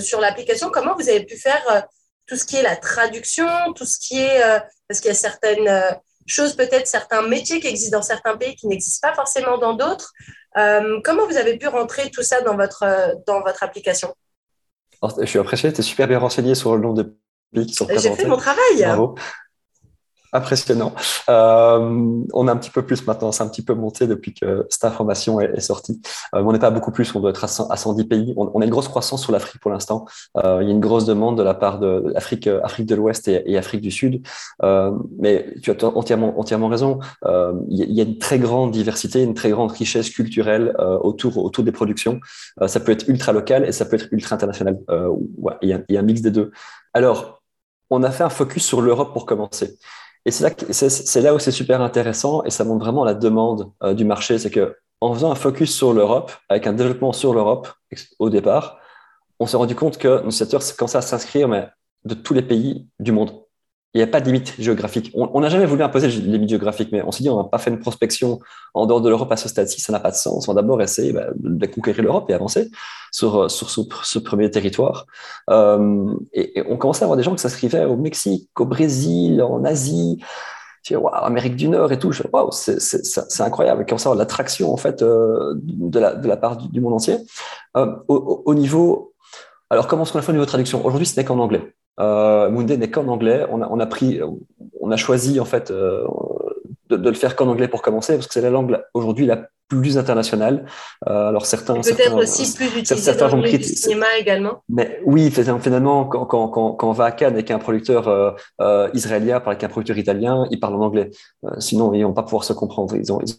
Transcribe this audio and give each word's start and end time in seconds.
sur 0.00 0.20
l'application. 0.20 0.70
Comment 0.70 0.96
vous 0.96 1.10
avez 1.10 1.26
pu 1.26 1.36
faire 1.36 1.84
tout 2.26 2.36
ce 2.36 2.46
qui 2.46 2.56
est 2.56 2.62
la 2.62 2.76
traduction, 2.76 3.74
tout 3.74 3.84
ce 3.84 3.98
qui 3.98 4.18
est... 4.18 4.40
parce 4.88 5.00
qu'il 5.00 5.08
y 5.08 5.12
a 5.12 5.14
certaines 5.14 6.00
choses, 6.30 6.54
peut-être 6.54 6.86
certains 6.86 7.22
métiers 7.22 7.60
qui 7.60 7.66
existent 7.66 7.98
dans 7.98 8.02
certains 8.02 8.36
pays 8.36 8.54
qui 8.56 8.66
n'existent 8.66 9.08
pas 9.08 9.14
forcément 9.14 9.58
dans 9.58 9.74
d'autres. 9.74 10.12
Euh, 10.56 11.00
comment 11.04 11.26
vous 11.26 11.36
avez 11.36 11.58
pu 11.58 11.68
rentrer 11.68 12.10
tout 12.10 12.22
ça 12.22 12.40
dans 12.40 12.56
votre, 12.56 12.84
dans 13.26 13.42
votre 13.42 13.62
application? 13.62 14.14
Je 15.20 15.26
suis 15.26 15.38
impressionné, 15.38 15.72
tu 15.72 15.80
es 15.80 15.84
super 15.84 16.08
bien 16.08 16.18
renseigné 16.18 16.54
sur 16.54 16.74
le 16.74 16.82
nombre 16.82 17.02
de 17.02 17.16
pays 17.54 17.66
qui 17.66 17.74
sont 17.74 17.86
présentés. 17.86 18.16
J'ai 18.16 18.22
fait 18.22 18.28
mon 18.28 18.36
travail. 18.36 18.76
Bravo. 18.78 19.14
Impressionnant. 20.32 20.94
Euh, 21.30 22.22
on 22.34 22.48
a 22.48 22.52
un 22.52 22.56
petit 22.56 22.70
peu 22.70 22.82
plus 22.82 23.06
maintenant, 23.06 23.32
c'est 23.32 23.42
un 23.42 23.48
petit 23.48 23.62
peu 23.62 23.74
monté 23.74 24.06
depuis 24.06 24.34
que 24.34 24.66
cette 24.68 24.84
information 24.84 25.40
est, 25.40 25.60
sortie. 25.60 26.02
Euh, 26.34 26.42
on 26.44 26.52
n'est 26.52 26.58
pas 26.58 26.70
beaucoup 26.70 26.92
plus, 26.92 27.14
on 27.14 27.20
doit 27.20 27.30
être 27.30 27.44
à, 27.44 27.76
110 27.76 28.04
pays. 28.04 28.34
On, 28.36 28.60
a 28.60 28.64
une 28.64 28.70
grosse 28.70 28.88
croissance 28.88 29.22
sur 29.22 29.32
l'Afrique 29.32 29.60
pour 29.60 29.70
l'instant. 29.70 30.04
Euh, 30.36 30.58
il 30.60 30.68
y 30.68 30.70
a 30.70 30.74
une 30.74 30.80
grosse 30.80 31.06
demande 31.06 31.38
de 31.38 31.42
la 31.42 31.54
part 31.54 31.78
de 31.78 32.04
l'Afrique, 32.12 32.46
Afrique 32.46 32.86
de 32.86 32.94
l'Ouest 32.94 33.28
et, 33.28 33.56
Afrique 33.56 33.80
du 33.80 33.90
Sud. 33.90 34.26
mais 35.18 35.54
tu 35.62 35.70
as 35.70 35.84
entièrement, 35.84 36.38
entièrement 36.38 36.68
raison. 36.68 36.98
Il 37.24 37.92
y, 37.94 38.00
a, 38.00 38.04
une 38.04 38.18
très 38.18 38.38
grande 38.38 38.70
diversité, 38.70 39.22
une 39.22 39.34
très 39.34 39.50
grande 39.50 39.72
richesse 39.72 40.10
culturelle 40.10 40.74
autour, 40.78 41.38
autour 41.38 41.64
des 41.64 41.72
productions. 41.72 42.20
ça 42.66 42.80
peut 42.80 42.92
être 42.92 43.08
ultra 43.08 43.32
local 43.32 43.64
et 43.64 43.72
ça 43.72 43.86
peut 43.86 43.96
être 43.96 44.08
ultra 44.12 44.36
international. 44.36 44.78
il, 45.62 45.68
y 45.68 45.72
a, 45.72 45.80
il 45.88 45.94
y 45.94 45.96
a 45.96 46.00
un 46.00 46.04
mix 46.04 46.20
des 46.20 46.30
deux. 46.30 46.50
Alors, 46.92 47.42
on 47.90 48.02
a 48.02 48.10
fait 48.10 48.24
un 48.24 48.30
focus 48.30 48.64
sur 48.64 48.82
l'Europe 48.82 49.12
pour 49.12 49.26
commencer. 49.26 49.78
Et 50.28 50.30
c'est 50.30 51.22
là, 51.22 51.34
où 51.34 51.38
c'est 51.38 51.50
super 51.50 51.80
intéressant 51.80 52.44
et 52.44 52.50
ça 52.50 52.62
montre 52.62 52.84
vraiment 52.84 53.02
la 53.02 53.14
demande 53.14 53.72
euh, 53.82 53.94
du 53.94 54.04
marché. 54.04 54.38
C'est 54.38 54.50
que 54.50 54.76
en 55.00 55.14
faisant 55.14 55.30
un 55.30 55.34
focus 55.34 55.74
sur 55.74 55.94
l'Europe, 55.94 56.32
avec 56.50 56.66
un 56.66 56.74
développement 56.74 57.14
sur 57.14 57.32
l'Europe 57.32 57.68
au 58.18 58.28
départ, 58.28 58.78
on 59.40 59.46
s'est 59.46 59.56
rendu 59.56 59.74
compte 59.74 59.96
que 59.96 60.22
nos 60.22 60.30
secteurs 60.30 60.60
commençaient 60.76 60.98
à 60.98 61.02
s'inscrire 61.02 61.48
de 62.04 62.14
tous 62.14 62.34
les 62.34 62.42
pays 62.42 62.86
du 62.98 63.10
monde. 63.10 63.42
Il 63.94 63.98
n'y 63.98 64.02
a 64.02 64.06
pas 64.06 64.20
de 64.20 64.26
limite 64.26 64.54
géographique. 64.58 65.10
On 65.14 65.40
n'a 65.40 65.48
jamais 65.48 65.64
voulu 65.64 65.82
imposer 65.82 66.08
de 66.08 66.30
limite 66.30 66.50
géographique, 66.50 66.90
mais 66.92 67.02
on 67.02 67.10
s'est 67.10 67.22
dit, 67.22 67.30
on 67.30 67.42
n'a 67.42 67.48
pas 67.48 67.56
fait 67.56 67.70
une 67.70 67.78
prospection 67.78 68.38
en 68.74 68.84
dehors 68.86 69.00
de 69.00 69.08
l'Europe 69.08 69.32
à 69.32 69.36
ce 69.36 69.48
stade-ci, 69.48 69.80
ça 69.80 69.92
n'a 69.92 70.00
pas 70.00 70.10
de 70.10 70.16
sens. 70.16 70.46
On 70.46 70.52
va 70.52 70.60
d'abord 70.60 70.80
essayer 70.82 71.12
bah, 71.12 71.28
de 71.36 71.66
conquérir 71.66 72.04
l'Europe 72.04 72.28
et 72.28 72.34
avancer 72.34 72.70
sur, 73.10 73.50
sur 73.50 73.70
ce, 73.70 74.18
premier 74.18 74.50
territoire. 74.50 75.06
Euh, 75.48 76.14
et, 76.34 76.62
on 76.68 76.76
commençait 76.76 77.02
à 77.02 77.06
avoir 77.06 77.16
des 77.16 77.22
gens 77.22 77.34
qui 77.34 77.40
s'inscrivaient 77.40 77.86
au 77.86 77.96
Mexique, 77.96 78.50
au 78.58 78.66
Brésil, 78.66 79.42
en 79.42 79.64
Asie, 79.64 80.22
wow, 80.90 81.08
Amérique 81.14 81.56
du 81.56 81.68
Nord 81.68 81.90
et 81.90 81.98
tout. 81.98 82.12
Wow, 82.30 82.50
c'est 82.52 83.40
incroyable. 83.40 83.86
Comme 83.86 83.98
ça, 83.98 84.14
l'attraction 84.14 84.72
en 84.72 84.76
fait 84.76 85.00
euh, 85.00 85.54
de, 85.56 85.98
la, 85.98 86.36
part 86.36 86.58
du, 86.58 86.80
monde 86.82 86.92
entier. 86.92 87.16
Euh, 87.76 87.86
au, 88.08 88.54
niveau, 88.54 89.14
alors 89.70 89.86
comment 89.88 90.02
est-ce 90.02 90.12
qu'on 90.12 90.18
a 90.18 90.22
fait 90.22 90.30
au 90.30 90.34
niveau 90.34 90.44
de 90.44 90.50
traduction? 90.50 90.84
Aujourd'hui, 90.84 91.06
ce 91.06 91.18
n'est 91.18 91.24
qu'en 91.24 91.38
anglais. 91.38 91.74
Euh, 92.00 92.50
n'est 92.50 92.90
qu'en 92.90 93.08
anglais. 93.08 93.44
On 93.50 93.62
a, 93.62 93.68
on 93.68 93.80
a, 93.80 93.86
pris, 93.86 94.20
on 94.80 94.90
a 94.90 94.96
choisi 94.96 95.40
en 95.40 95.44
fait 95.44 95.70
euh, 95.70 96.04
de, 96.90 96.96
de, 96.96 97.08
le 97.08 97.14
faire 97.14 97.36
qu'en 97.36 97.48
anglais 97.48 97.68
pour 97.68 97.82
commencer 97.82 98.14
parce 98.14 98.26
que 98.26 98.34
c'est 98.34 98.40
la 98.40 98.50
langue 98.50 98.80
aujourd'hui 98.94 99.26
la 99.26 99.48
plus 99.68 99.98
internationale. 99.98 100.64
Euh, 101.08 101.28
alors 101.28 101.46
certains, 101.46 101.74
peut-être 101.74 102.16
aussi 102.16 102.54
plus 102.54 102.78
utilisé 102.78 103.14
dans 103.14 103.36
le 103.36 103.62
cinéma 103.62 104.06
également. 104.18 104.62
Mais 104.68 105.00
oui, 105.04 105.30
finalement, 105.30 106.06
quand, 106.06 106.24
quand, 106.24 106.48
quand, 106.48 106.72
quand 106.72 106.88
on 106.88 106.92
va 106.92 107.04
à 107.04 107.10
Cannes 107.12 107.34
avec 107.34 107.50
un 107.50 107.58
producteur 107.58 108.08
euh, 108.08 108.30
euh, 108.60 108.88
israélien, 108.94 109.40
avec 109.44 109.62
un 109.62 109.68
producteur 109.68 109.98
italien, 109.98 110.46
ils 110.50 110.58
parlent 110.58 110.76
en 110.76 110.82
anglais. 110.82 111.10
Euh, 111.44 111.50
sinon, 111.58 111.92
ils 111.92 112.02
vont 112.02 112.14
pas 112.14 112.22
pouvoir 112.22 112.44
se 112.44 112.54
comprendre. 112.54 112.96
Ils 112.96 113.12
ont, 113.12 113.20
ils 113.20 113.34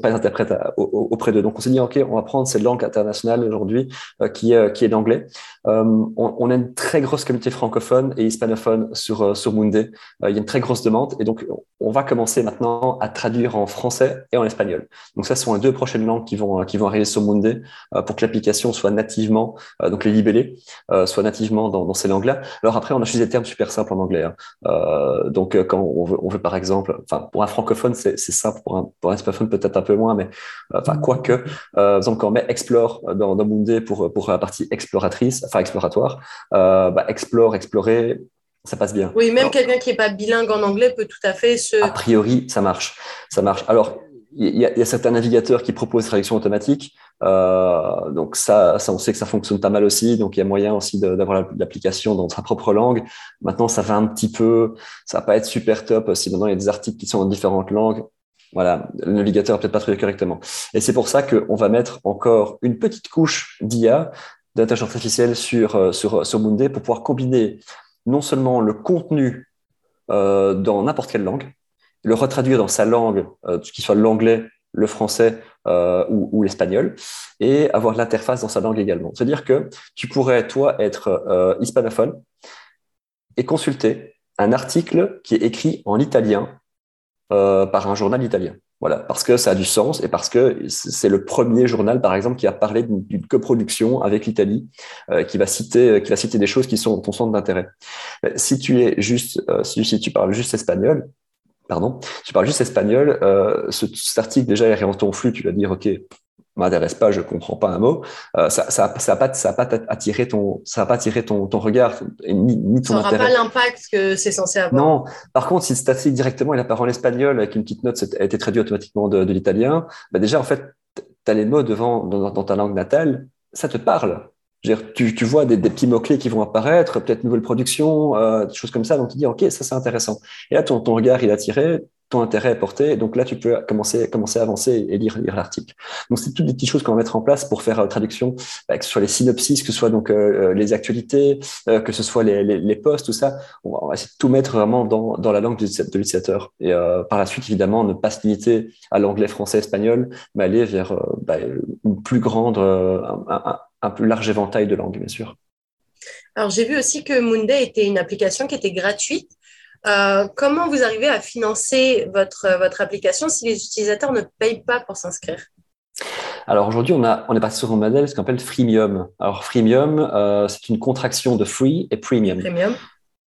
pas 0.00 0.10
d'interprète 0.10 0.54
auprès 0.76 1.32
d'eux. 1.32 1.42
Donc 1.42 1.58
on 1.58 1.60
s'est 1.60 1.70
dit, 1.70 1.80
OK, 1.80 1.98
on 2.08 2.14
va 2.14 2.22
prendre 2.22 2.46
cette 2.46 2.62
langue 2.62 2.84
internationale 2.84 3.44
aujourd'hui 3.44 3.88
euh, 4.20 4.28
qui, 4.28 4.52
est, 4.52 4.72
qui 4.72 4.84
est 4.84 4.88
l'anglais. 4.88 5.26
Euh, 5.66 5.84
on, 6.16 6.50
a 6.50 6.54
une 6.54 6.74
très 6.74 7.00
grosse 7.00 7.24
communauté 7.24 7.50
francophone 7.50 8.14
et 8.16 8.24
hispanophone 8.24 8.94
sur, 8.94 9.22
euh, 9.22 9.34
sur 9.34 9.52
Mundi. 9.52 9.90
il 10.22 10.30
y 10.30 10.34
a 10.34 10.38
une 10.38 10.44
très 10.44 10.60
grosse 10.60 10.82
demande 10.82 11.14
et 11.20 11.24
donc 11.24 11.46
on 11.80 11.90
va 11.90 12.02
commencer 12.02 12.42
maintenant 12.42 12.98
à 12.98 13.08
traduire 13.08 13.56
en 13.56 13.66
français 13.66 14.24
et 14.32 14.36
en 14.36 14.44
espagnol. 14.44 14.88
Donc 15.16 15.26
ça, 15.26 15.36
ce 15.36 15.44
sont 15.44 15.54
les 15.54 15.60
deux 15.60 15.72
prochaines 15.72 16.06
langues 16.06 16.24
qui 16.24 16.36
vont, 16.36 16.64
qui 16.64 16.76
vont 16.76 16.86
arriver 16.86 17.04
sur 17.04 17.22
Mundi 17.22 17.60
pour 18.06 18.16
que 18.16 18.24
l'application 18.24 18.72
soit 18.72 18.90
nativement, 18.90 19.56
donc 19.82 20.04
les 20.04 20.12
libellés, 20.12 20.56
soit 21.06 21.22
nativement 21.22 21.68
dans, 21.68 21.92
ces 21.94 22.08
langues-là. 22.08 22.42
Alors 22.62 22.76
après, 22.76 22.94
on 22.94 23.02
a 23.02 23.04
choisi 23.04 23.18
des 23.18 23.28
termes 23.28 23.44
super 23.44 23.70
simples 23.70 23.92
en 23.94 23.98
anglais. 23.98 24.24
Hein. 24.24 25.30
donc 25.30 25.56
quand 25.66 25.80
on 25.80 26.04
veut, 26.04 26.18
on 26.22 26.28
veut 26.28 26.40
par 26.40 26.54
exemple, 26.54 27.00
enfin 27.04 27.28
pour 27.32 27.42
un 27.42 27.46
francophone, 27.46 27.94
c'est 27.94 28.16
simple, 28.16 28.60
pour 28.64 28.76
un, 28.76 28.90
pour 29.00 29.10
un 29.10 29.14
hispanophone 29.14 29.48
peut-être 29.48 29.71
un 29.76 29.82
peu 29.82 29.94
moins, 29.94 30.14
mais 30.14 30.28
euh, 30.74 30.80
enfin, 30.80 30.96
quoique, 30.96 31.44
euh, 31.76 32.00
donc 32.00 32.22
on 32.24 32.30
met 32.30 32.44
explore 32.48 33.02
dans, 33.14 33.36
dans 33.36 33.44
Mundé 33.44 33.80
pour, 33.80 34.12
pour 34.12 34.30
la 34.30 34.38
partie 34.38 34.68
exploratrice, 34.70 35.44
enfin 35.44 35.60
exploratoire, 35.60 36.20
euh, 36.54 36.90
bah, 36.90 37.04
explore, 37.08 37.54
explorer, 37.54 38.20
ça 38.64 38.76
passe 38.76 38.94
bien. 38.94 39.12
Oui, 39.16 39.32
même 39.32 39.50
quelqu'un 39.50 39.78
qui 39.78 39.90
n'est 39.90 39.96
pas 39.96 40.08
bilingue 40.08 40.50
en 40.50 40.62
anglais 40.62 40.94
peut 40.96 41.06
tout 41.06 41.24
à 41.24 41.32
fait 41.32 41.56
se. 41.56 41.82
A 41.82 41.88
priori, 41.88 42.46
ça 42.48 42.60
marche. 42.60 42.96
Ça 43.28 43.42
marche. 43.42 43.64
Alors, 43.66 43.98
il 44.34 44.56
y, 44.56 44.64
a 44.64 44.84
certains 44.84 45.10
navigateurs 45.10 45.62
qui 45.62 45.72
proposent 45.72 46.06
traduction 46.06 46.36
automatique. 46.36 46.94
Euh, 47.22 48.10
donc 48.10 48.34
ça, 48.34 48.78
ça, 48.78 48.92
on 48.92 48.98
sait 48.98 49.12
que 49.12 49.18
ça 49.18 49.26
fonctionne 49.26 49.60
pas 49.60 49.68
mal 49.68 49.84
aussi. 49.84 50.16
Donc 50.16 50.36
il 50.36 50.40
y 50.40 50.40
a 50.40 50.44
moyen 50.44 50.74
aussi 50.74 50.98
d'avoir 50.98 51.46
l'application 51.58 52.14
dans 52.14 52.28
sa 52.28 52.40
propre 52.42 52.72
langue. 52.72 53.04
Maintenant, 53.42 53.68
ça 53.68 53.82
va 53.82 53.94
un 53.96 54.06
petit 54.06 54.30
peu, 54.30 54.74
ça 55.04 55.18
va 55.18 55.26
pas 55.26 55.36
être 55.36 55.44
super 55.44 55.84
top 55.84 56.14
si 56.14 56.30
maintenant 56.30 56.46
il 56.46 56.50
y 56.50 56.54
a 56.54 56.56
des 56.56 56.68
articles 56.68 56.96
qui 56.96 57.06
sont 57.06 57.18
en 57.18 57.26
différentes 57.26 57.70
langues. 57.70 58.04
Voilà, 58.52 58.90
le 58.98 59.12
navigateur 59.12 59.56
n'a 59.56 59.60
peut-être 59.60 59.72
pas 59.72 59.80
trouvé 59.80 59.96
correctement. 59.96 60.40
Et 60.74 60.80
c'est 60.80 60.92
pour 60.92 61.08
ça 61.08 61.22
qu'on 61.22 61.54
va 61.54 61.68
mettre 61.68 62.00
encore 62.04 62.58
une 62.62 62.78
petite 62.78 63.08
couche 63.08 63.58
d'IA, 63.62 64.10
d'intelligence 64.54 64.90
artificielle 64.90 65.36
sur, 65.36 65.76
euh, 65.76 65.92
sur, 65.92 66.26
sur 66.26 66.38
Mundé 66.38 66.68
pour 66.68 66.82
pouvoir 66.82 67.02
combiner 67.02 67.60
non 68.04 68.20
seulement 68.20 68.60
le 68.60 68.74
contenu 68.74 69.48
euh, 70.10 70.54
dans 70.54 70.82
n'importe 70.82 71.10
quelle 71.10 71.24
langue, 71.24 71.52
le 72.04 72.14
retraduire 72.14 72.58
dans 72.58 72.68
sa 72.68 72.84
langue, 72.84 73.26
euh, 73.46 73.58
qu'il 73.58 73.84
soit 73.84 73.94
l'anglais, 73.94 74.44
le 74.72 74.86
français 74.86 75.38
euh, 75.66 76.04
ou, 76.08 76.28
ou 76.32 76.42
l'espagnol, 76.42 76.96
et 77.40 77.70
avoir 77.72 77.94
l'interface 77.94 78.40
dans 78.40 78.48
sa 78.48 78.60
langue 78.60 78.78
également. 78.78 79.12
C'est-à-dire 79.14 79.44
que 79.44 79.68
tu 79.94 80.08
pourrais, 80.08 80.48
toi, 80.48 80.80
être 80.80 81.08
euh, 81.28 81.54
hispanophone 81.60 82.20
et 83.36 83.44
consulter 83.44 84.16
un 84.38 84.52
article 84.52 85.20
qui 85.24 85.34
est 85.34 85.42
écrit 85.42 85.82
en 85.84 85.98
italien 86.00 86.48
euh, 87.32 87.66
par 87.66 87.88
un 87.88 87.94
journal 87.94 88.22
italien. 88.22 88.54
Voilà, 88.82 88.96
parce 88.96 89.22
que 89.22 89.36
ça 89.36 89.52
a 89.52 89.54
du 89.54 89.64
sens 89.64 90.02
et 90.02 90.08
parce 90.08 90.28
que 90.28 90.66
c'est 90.68 91.08
le 91.08 91.24
premier 91.24 91.68
journal, 91.68 92.00
par 92.00 92.16
exemple, 92.16 92.36
qui 92.36 92.48
a 92.48 92.52
parlé 92.52 92.82
d'une 92.82 93.26
coproduction 93.26 94.02
avec 94.02 94.26
l'Italie, 94.26 94.68
euh, 95.08 95.22
qui 95.22 95.38
va 95.38 95.46
citer, 95.46 96.02
qui 96.02 96.10
va 96.10 96.16
citer 96.16 96.36
des 96.36 96.48
choses 96.48 96.66
qui 96.66 96.76
sont 96.76 97.00
ton 97.00 97.12
centre 97.12 97.30
d'intérêt. 97.30 97.68
Si 98.34 98.58
tu 98.58 98.82
es 98.82 99.00
juste, 99.00 99.40
euh, 99.48 99.62
si, 99.62 99.84
si, 99.84 100.00
tu 100.00 100.10
parles 100.10 100.32
juste 100.32 100.52
espagnol, 100.52 101.08
pardon, 101.68 102.00
tu 102.24 102.32
parles 102.32 102.46
juste 102.46 102.60
espagnol, 102.60 103.20
euh, 103.22 103.70
ce, 103.70 103.86
cet 103.94 104.18
article 104.18 104.46
déjà 104.46 104.66
est 104.66 104.80
dans 104.80 104.92
ton 104.94 105.12
flux, 105.12 105.32
tu 105.32 105.44
vas 105.44 105.52
dire, 105.52 105.70
ok, 105.70 105.88
m'intéresse 106.56 106.94
pas, 106.94 107.10
je 107.10 107.20
comprends 107.20 107.56
pas 107.56 107.70
un 107.70 107.78
mot, 107.78 108.04
euh, 108.36 108.48
ça, 108.50 108.70
ça, 108.70 108.92
ça 108.98 109.16
pas, 109.16 109.32
ça 109.32 109.52
va 109.52 109.66
pas 109.66 109.78
attirer 109.88 110.28
ton, 110.28 110.60
ça 110.64 110.82
va 110.82 110.86
pas 110.86 110.94
attirer 110.94 111.24
ton, 111.24 111.46
ton 111.46 111.58
regard 111.58 111.94
ni, 112.26 112.56
ni 112.56 112.82
ton 112.82 112.94
ça 112.94 113.06
intérêt. 113.06 113.28
Ça 113.28 113.34
pas 113.34 113.42
l'impact 113.42 113.82
que 113.90 114.16
c'est 114.16 114.32
censé 114.32 114.58
avoir. 114.58 114.84
Non. 114.84 115.04
Par 115.32 115.46
contre, 115.46 115.64
si 115.64 115.74
c'est 115.74 116.10
directement, 116.10 116.54
il 116.54 116.60
a 116.60 116.64
parlé 116.64 116.82
en 116.84 116.88
espagnol 116.88 117.38
avec 117.38 117.54
une 117.54 117.62
petite 117.62 117.84
note, 117.84 118.02
a 118.18 118.24
été 118.24 118.38
traduit 118.38 118.60
automatiquement 118.60 119.08
de, 119.08 119.24
de 119.24 119.32
l'italien, 119.32 119.86
bah 120.10 120.18
déjà 120.18 120.38
en 120.38 120.42
fait, 120.42 120.62
tu 120.94 121.30
as 121.30 121.34
les 121.34 121.46
mots 121.46 121.62
devant 121.62 122.04
dans, 122.04 122.30
dans, 122.30 122.44
ta 122.44 122.56
langue 122.56 122.74
natale, 122.74 123.26
ça 123.52 123.68
te 123.68 123.78
parle. 123.78 124.28
Dire, 124.64 124.92
tu, 124.94 125.12
tu, 125.12 125.24
vois 125.24 125.44
des, 125.44 125.56
des 125.56 125.70
petits 125.70 125.88
mots-clés 125.88 126.18
qui 126.18 126.28
vont 126.28 126.40
apparaître, 126.40 127.00
peut-être 127.00 127.24
nouvelle 127.24 127.42
production, 127.42 128.14
euh, 128.14 128.44
des 128.46 128.54
choses 128.54 128.70
comme 128.70 128.84
ça, 128.84 128.96
donc 128.96 129.10
tu 129.10 129.18
dis, 129.18 129.26
OK, 129.26 129.40
ça 129.50 129.64
c'est 129.64 129.74
intéressant. 129.74 130.20
Et 130.52 130.54
là, 130.54 130.62
ton, 130.62 130.78
ton 130.80 130.94
regard, 130.94 131.20
il 131.24 131.30
est 131.30 131.32
attiré, 131.32 131.82
ton 132.12 132.20
intérêt 132.20 132.50
est 132.50 132.56
porté. 132.56 132.96
Donc 132.96 133.16
là, 133.16 133.24
tu 133.24 133.36
peux 133.36 133.58
commencer, 133.66 134.08
commencer 134.10 134.38
à 134.38 134.42
avancer 134.42 134.86
et 134.88 134.98
lire, 134.98 135.18
l'article. 135.24 135.74
Donc, 136.10 136.18
c'est 136.18 136.32
toutes 136.32 136.44
des 136.44 136.52
petites 136.52 136.68
choses 136.68 136.82
qu'on 136.82 136.92
va 136.92 136.98
mettre 136.98 137.16
en 137.16 137.22
place 137.22 137.46
pour 137.46 137.62
faire 137.62 137.80
euh, 137.80 137.86
traduction, 137.86 138.36
euh, 138.70 138.76
que 138.76 138.84
ce 138.84 138.90
soit 138.90 139.00
les 139.00 139.08
synopsis, 139.08 139.62
que 139.62 139.68
ce 139.68 139.72
soit 139.72 139.88
donc 139.88 140.10
euh, 140.10 140.52
les 140.52 140.74
actualités, 140.74 141.40
euh, 141.68 141.80
que 141.80 141.92
ce 141.92 142.02
soit 142.02 142.22
les, 142.22 142.44
les, 142.44 142.76
posts, 142.76 143.06
tout 143.06 143.14
ça. 143.14 143.38
On 143.64 143.86
va, 143.86 143.94
essayer 143.94 144.08
de 144.08 144.18
tout 144.18 144.28
mettre 144.28 144.52
vraiment 144.52 144.84
dans, 144.84 145.16
dans 145.16 145.32
la 145.32 145.40
langue 145.40 145.58
de, 145.58 145.64
l'utilisateur. 145.64 146.52
Et 146.60 146.72
euh, 146.72 147.02
par 147.02 147.18
la 147.18 147.24
suite, 147.24 147.44
évidemment, 147.48 147.82
ne 147.82 147.94
pas 147.94 148.10
se 148.10 148.26
limiter 148.26 148.68
à 148.90 148.98
l'anglais, 148.98 149.28
français, 149.28 149.58
espagnol, 149.58 150.10
mais 150.34 150.44
aller 150.44 150.66
vers 150.66 150.94
bah, 151.22 151.38
une 151.84 152.02
plus 152.02 152.20
grande, 152.20 152.58
un 152.58 153.90
plus 153.90 154.06
large 154.06 154.28
éventail 154.28 154.66
de 154.66 154.74
langues, 154.74 154.98
bien 154.98 155.08
sûr. 155.08 155.36
Alors, 156.34 156.50
j'ai 156.50 156.64
vu 156.64 156.76
aussi 156.78 157.04
que 157.04 157.20
Monday 157.20 157.62
était 157.62 157.86
une 157.86 157.98
application 157.98 158.46
qui 158.46 158.54
était 158.54 158.72
gratuite. 158.72 159.30
Euh, 159.86 160.28
comment 160.36 160.68
vous 160.68 160.82
arrivez 160.82 161.08
à 161.08 161.20
financer 161.20 162.08
votre, 162.14 162.58
votre 162.58 162.80
application 162.80 163.28
si 163.28 163.46
les 163.46 163.64
utilisateurs 163.64 164.12
ne 164.12 164.22
payent 164.38 164.62
pas 164.62 164.80
pour 164.80 164.96
s'inscrire? 164.96 165.42
Alors 166.46 166.68
aujourd'hui, 166.68 166.94
on, 166.94 167.04
a, 167.04 167.24
on 167.28 167.36
est 167.36 167.40
passé 167.40 167.58
sur 167.58 167.72
un 167.72 167.76
modèle 167.76 168.08
ce 168.08 168.14
qu'on 168.14 168.22
appelle 168.22 168.40
freemium. 168.40 169.08
Alors 169.18 169.44
freemium, 169.44 169.98
euh, 169.98 170.48
c'est 170.48 170.68
une 170.68 170.78
contraction 170.78 171.36
de 171.36 171.44
free 171.44 171.88
et 171.90 171.96
premium. 171.96 172.38
Premium. 172.38 172.74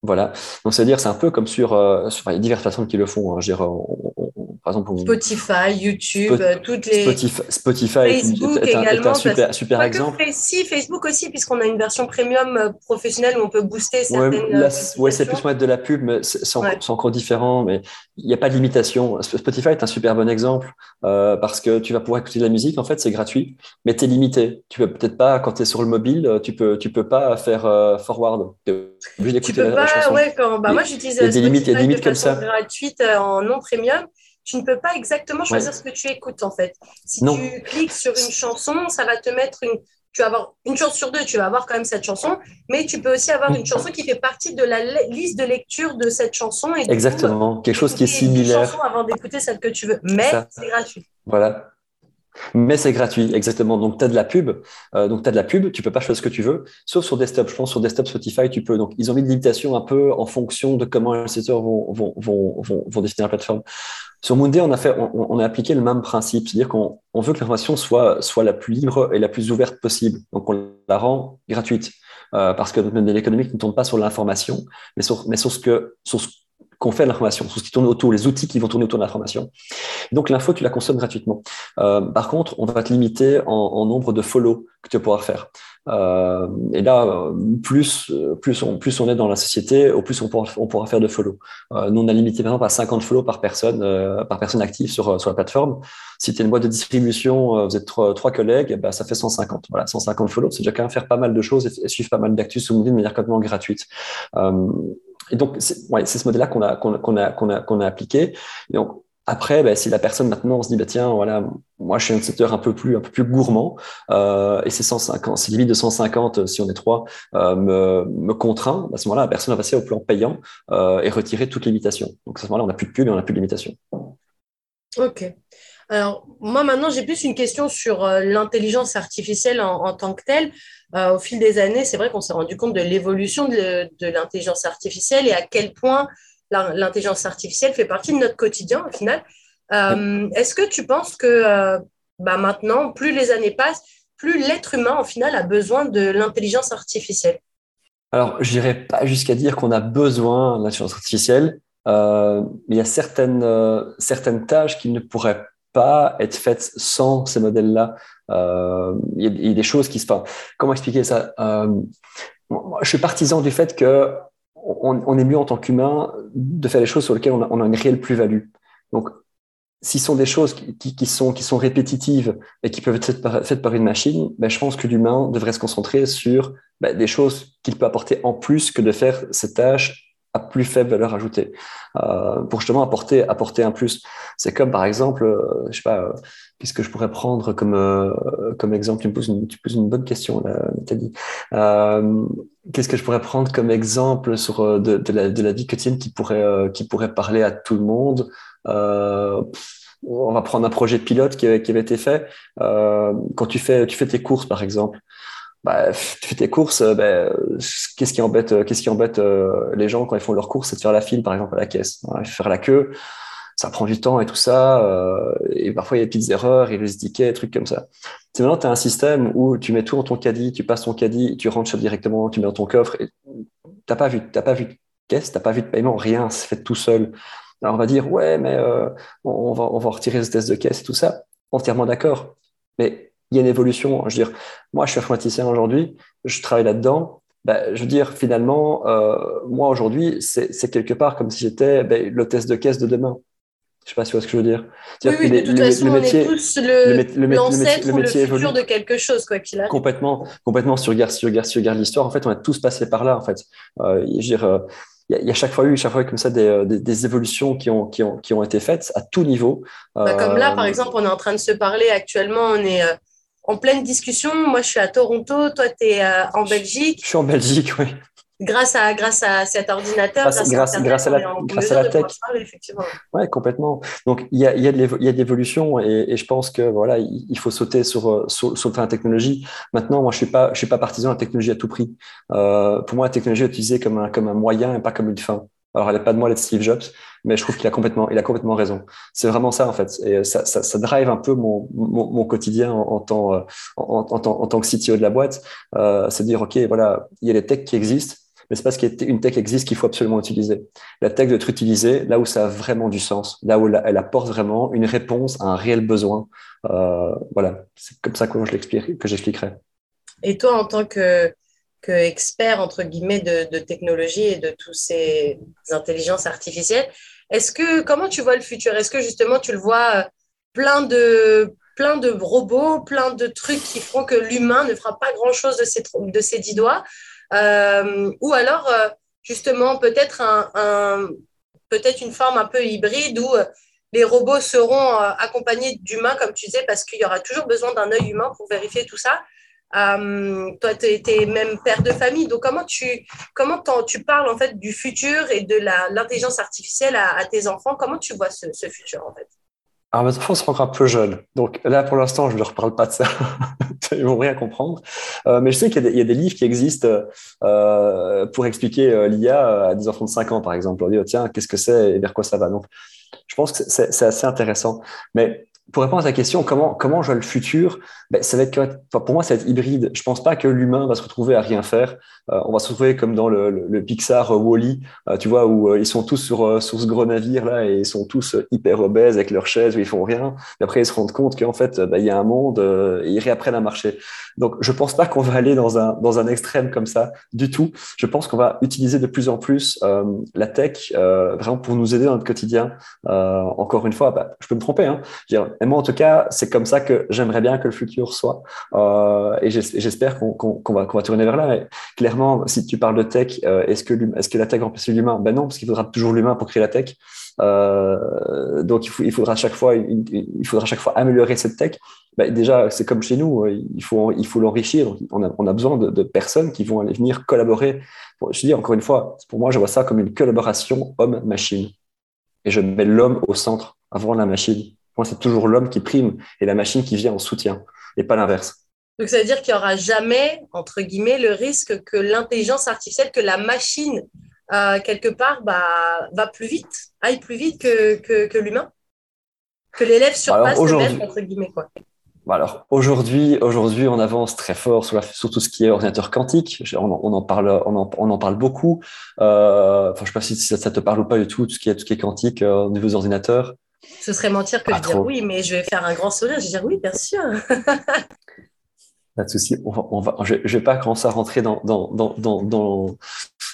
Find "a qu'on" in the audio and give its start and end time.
106.63-106.95, 106.95-107.49, 107.49-107.81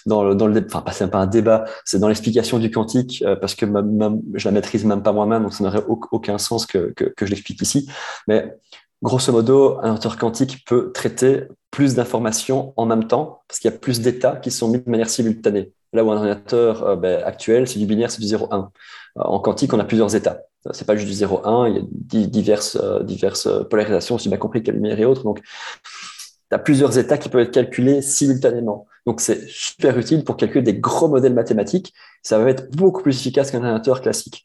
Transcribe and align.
dans, 0.06 0.24
le, 0.24 0.34
dans 0.34 0.46
le 0.46 0.66
enfin, 0.66 0.80
pas, 0.80 1.06
pas 1.06 1.18
un 1.18 1.26
débat, 1.26 1.66
c'est 1.84 1.98
dans 1.98 2.08
l'explication 2.08 2.58
du 2.58 2.70
quantique, 2.70 3.22
euh, 3.26 3.36
parce 3.36 3.54
que 3.54 3.66
ma, 3.66 3.82
ma, 3.82 4.10
je 4.34 4.48
la 4.48 4.52
maîtrise 4.52 4.86
même 4.86 5.02
pas 5.02 5.12
moi-même, 5.12 5.42
donc 5.42 5.52
ça 5.52 5.62
n'aurait 5.62 5.84
aucun 5.86 6.38
sens 6.38 6.64
que, 6.64 6.92
que, 6.96 7.04
que 7.04 7.26
je 7.26 7.30
l'explique 7.30 7.60
ici. 7.60 7.90
Mais 8.26 8.56
grosso 9.02 9.30
modo, 9.32 9.78
un 9.82 9.90
ordinateur 9.90 10.16
quantique 10.16 10.64
peut 10.66 10.92
traiter 10.92 11.44
plus 11.70 11.94
d'informations 11.94 12.72
en 12.76 12.86
même 12.86 13.06
temps, 13.06 13.42
parce 13.46 13.60
qu'il 13.60 13.70
y 13.70 13.74
a 13.74 13.76
plus 13.76 14.00
d'états 14.00 14.36
qui 14.36 14.50
sont 14.50 14.68
mis 14.68 14.78
de 14.78 14.90
manière 14.90 15.10
simultanée. 15.10 15.72
Là 15.92 16.04
où 16.04 16.10
un 16.10 16.16
ordinateur 16.16 16.84
euh, 16.84 16.96
ben, 16.96 17.22
actuel, 17.24 17.68
c'est 17.68 17.78
du 17.78 17.86
binaire, 17.86 18.10
c'est 18.10 18.20
du 18.22 18.26
0-1. 18.26 18.68
Euh, 19.18 19.22
en 19.22 19.40
quantique, 19.40 19.72
on 19.72 19.78
a 19.78 19.84
plusieurs 19.84 20.14
états. 20.14 20.42
C'est 20.72 20.86
pas 20.86 20.94
juste 20.96 21.08
du 21.08 21.14
0-1, 21.14 21.70
il 21.70 22.20
y 22.20 22.24
a 22.24 22.26
diverses, 22.26 22.76
euh, 22.80 23.02
diverses 23.02 23.48
polarisations, 23.70 24.18
si 24.18 24.28
bien 24.28 24.36
compris, 24.36 24.62
quelle 24.62 24.74
lumière 24.74 24.98
et 25.00 25.06
autres. 25.06 25.24
Donc, 25.24 25.40
tu 25.40 26.54
as 26.54 26.58
plusieurs 26.58 26.98
états 26.98 27.16
qui 27.16 27.28
peuvent 27.28 27.40
être 27.40 27.50
calculés 27.50 28.02
simultanément. 28.02 28.86
Donc, 29.06 29.20
c'est 29.22 29.48
super 29.48 29.96
utile 29.98 30.24
pour 30.24 30.36
calculer 30.36 30.62
des 30.62 30.74
gros 30.74 31.08
modèles 31.08 31.32
mathématiques. 31.32 31.94
Ça 32.22 32.38
va 32.38 32.50
être 32.50 32.70
beaucoup 32.76 33.02
plus 33.02 33.18
efficace 33.18 33.50
qu'un 33.50 33.58
ordinateur 33.58 34.02
classique. 34.02 34.44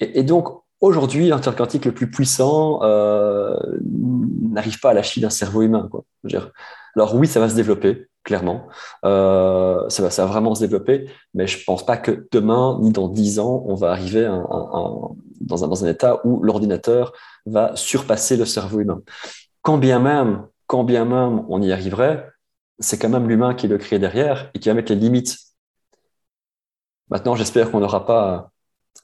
et, 0.00 0.22
donc, 0.24 0.48
aujourd'hui, 0.80 1.28
l'ordinateur 1.28 1.54
quantique 1.54 1.84
le 1.84 1.92
plus 1.92 2.10
puissant 2.10 2.80
n'arrive 4.56 4.80
pas 4.80 4.90
à 4.90 4.94
lâcher 4.94 5.20
d'un 5.20 5.30
cerveau 5.30 5.62
humain. 5.62 5.88
Quoi. 5.88 6.04
alors 6.96 7.14
oui, 7.14 7.28
ça 7.28 7.38
va 7.38 7.48
se 7.48 7.54
développer, 7.54 8.08
clairement. 8.26 8.66
Euh, 9.04 9.88
ça, 9.88 10.02
va, 10.02 10.26
vraiment 10.26 10.54
se 10.54 10.60
développer, 10.60 11.08
mais 11.32 11.46
je 11.46 11.60
ne 11.60 11.64
pense 11.64 11.86
pas 11.86 11.96
que 11.96 12.26
demain, 12.32 12.78
ni 12.82 12.90
dans 12.90 13.08
dix 13.08 13.38
ans, 13.38 13.62
on 13.66 13.76
va 13.76 13.92
arriver 13.92 14.26
dans, 15.40 15.64
un, 15.64 15.68
dans 15.68 15.86
état 15.86 16.20
où 16.24 16.42
l'ordinateur 16.42 17.12
va 17.46 17.74
surpasser 17.76 18.36
le 18.36 18.44
cerveau 18.44 18.80
humain. 18.80 19.00
Quand 19.62 19.78
bien 19.78 20.00
même, 20.00 20.44
quand 20.66 20.82
bien 20.82 21.04
même 21.04 21.44
on 21.48 21.62
y 21.62 21.70
arriverait, 21.72 22.28
c'est 22.80 22.98
quand 22.98 23.08
même 23.08 23.28
l'humain 23.28 23.54
qui 23.54 23.68
le 23.68 23.78
crée 23.78 24.00
derrière 24.00 24.50
et 24.52 24.58
qui 24.58 24.68
va 24.68 24.74
mettre 24.74 24.92
les 24.92 24.98
limites. 24.98 25.38
Maintenant, 27.08 27.36
j'espère 27.36 27.70
qu'on 27.70 27.78
n'aura 27.78 28.04
pas 28.04 28.50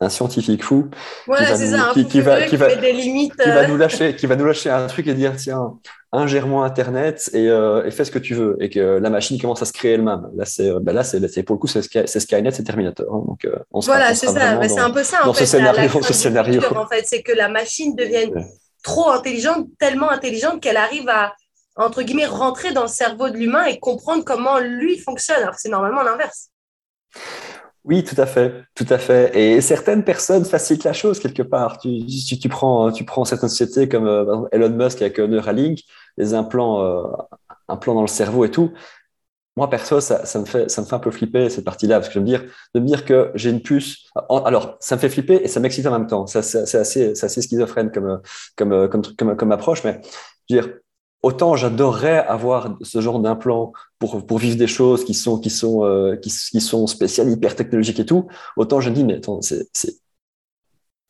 un 0.01 0.09
scientifique 0.09 0.65
fou 0.65 0.89
qui 1.27 2.21
va, 2.21 2.43
qui, 2.43 2.57
va, 2.57 2.69
limites, 2.69 3.37
qui 3.37 3.49
va 3.49 3.67
nous 3.67 3.77
lâcher, 3.77 4.17
qui 4.17 4.27
va 4.27 4.37
nous 4.37 4.45
lâcher 4.45 4.71
un 4.71 4.87
truc 4.87 5.07
et 5.07 5.15
dire 5.15 5.35
tiens, 5.37 5.75
ingère-moi 6.13 6.65
Internet 6.65 7.31
et, 7.33 7.49
euh, 7.49 7.85
et, 7.85 7.91
fais 7.91 8.05
ce 8.05 8.11
que 8.11 8.19
tu 8.19 8.35
veux 8.35 8.57
et 8.61 8.69
que 8.69 8.81
la 8.81 9.11
machine 9.11 9.41
commence 9.41 9.63
à 9.63 9.65
se 9.65 9.73
créer 9.73 9.93
elle-même. 9.93 10.29
Là, 10.35 10.45
c'est 10.45 10.71
ben 10.81 10.93
là, 10.93 11.05
c'est 11.05 11.43
pour 11.43 11.57
le 11.57 11.61
coup, 11.61 11.67
c'est 11.67 11.83
Skynet, 11.83 12.51
c'est 12.51 12.65
Terminator. 12.65 13.07
Hein, 13.13 13.25
donc, 13.27 13.45
euh, 13.45 13.57
voilà, 13.71 14.15
c'est 14.15 14.27
ça. 14.27 14.61
c'est 14.69 14.79
un 14.79 14.91
peu 14.91 15.03
ça. 15.03 15.27
En 15.27 15.33
fait, 15.33 15.47
ce 15.47 15.53
scénario, 15.53 16.03
ce 16.03 16.13
scénario. 16.13 16.61
en 16.77 16.87
fait, 16.87 17.05
c'est 17.07 17.23
que 17.23 17.33
la 17.33 17.49
machine 17.49 17.95
devienne 17.97 18.33
trop 18.83 19.11
intelligente, 19.11 19.69
tellement 19.79 20.11
intelligente 20.11 20.61
qu'elle 20.61 20.77
arrive 20.77 21.09
à 21.09 21.35
entre 21.77 22.03
guillemets 22.03 22.27
rentrer 22.27 22.73
dans 22.73 22.83
le 22.83 22.89
cerveau 22.89 23.31
de 23.31 23.37
l'humain 23.37 23.65
et 23.65 23.79
comprendre 23.79 24.25
comment 24.25 24.59
lui 24.59 24.99
fonctionne. 24.99 25.43
Alors 25.43 25.55
c'est 25.57 25.71
normalement 25.71 26.03
l'inverse. 26.03 26.51
Oui, 27.85 28.05
tout 28.05 28.15
à 28.21 28.27
fait, 28.27 28.65
tout 28.77 28.87
à 28.91 28.99
fait. 28.99 29.37
Et 29.37 29.61
certaines 29.61 30.05
personnes 30.05 30.45
facilitent 30.45 30.85
la 30.85 30.93
chose 30.93 31.19
quelque 31.19 31.43
part. 31.43 31.79
Tu, 31.79 32.07
tu, 32.07 32.39
tu 32.39 32.49
prends, 32.49 32.93
tu 32.93 33.05
prends 33.05 33.25
certaines 33.25 33.49
sociétés 33.49 33.89
comme 33.89 34.07
euh, 34.07 34.47
Elon 34.53 34.71
Musk 34.71 35.03
avec 35.03 35.19
Neuralink, 35.19 35.81
les 36.17 36.33
implants, 36.33 36.81
euh, 36.85 37.03
implants 37.69 37.95
dans 37.95 38.03
le 38.03 38.07
cerveau 38.07 38.45
et 38.45 38.51
tout. 38.53 38.73
Moi, 39.57 39.69
perso, 39.69 40.01
ça, 40.01 40.25
ça, 40.25 40.39
me 40.39 40.45
fait, 40.45 40.71
ça 40.71 40.81
me 40.81 40.87
fait 40.87 40.95
un 40.95 40.99
peu 41.01 41.11
flipper 41.11 41.51
cette 41.51 41.65
partie-là, 41.65 41.97
parce 41.97 42.09
que 42.09 42.15
je 42.15 42.19
veux 42.21 42.25
dire, 42.25 42.45
de 42.75 42.81
me 42.81 42.87
dire 42.87 43.05
que 43.05 43.33
j'ai 43.35 43.51
une 43.51 43.61
puce. 43.61 44.07
Alors, 44.29 44.77
ça 44.81 44.97
me 44.97 45.01
fait 45.01 45.11
flipper 45.11 45.41
et 45.43 45.49
ça 45.49 45.61
m'excite 45.61 45.85
en 45.87 45.91
même 45.91 46.07
temps. 46.07 46.27
C'est 46.27 46.39
assez, 46.39 47.13
assez, 47.23 47.43
schizophrène 47.43 47.91
comme, 47.91 48.23
comme, 48.57 48.89
comme, 48.89 49.03
comme, 49.19 49.37
comme 49.37 49.53
approche, 49.53 49.85
mais 49.85 50.01
je 50.49 50.55
veux 50.55 50.63
dire, 50.63 50.75
autant 51.23 51.57
j'adorerais 51.57 52.19
avoir 52.27 52.77
ce 52.83 53.01
genre 53.01 53.21
d'implant 53.21 53.73
pour, 53.99 54.27
pour 54.27 54.39
vivre 54.39 54.57
des 54.57 54.67
choses 54.67 55.05
qui 55.05 55.15
sont, 55.15 55.39
qui 55.39 55.51
sont, 55.51 55.85
euh, 55.85 56.17
qui, 56.17 56.31
qui, 56.31 56.61
sont 56.61 56.87
spéciales, 56.87 57.31
hyper 57.31 57.55
technologiques 57.57 58.01
et 58.01 58.07
tout, 58.07 58.27
autant 58.57 58.81
je 58.81 58.91
dis, 58.91 59.05
mais 59.05 59.17
attends, 59.17 59.41
c'est 59.41 59.69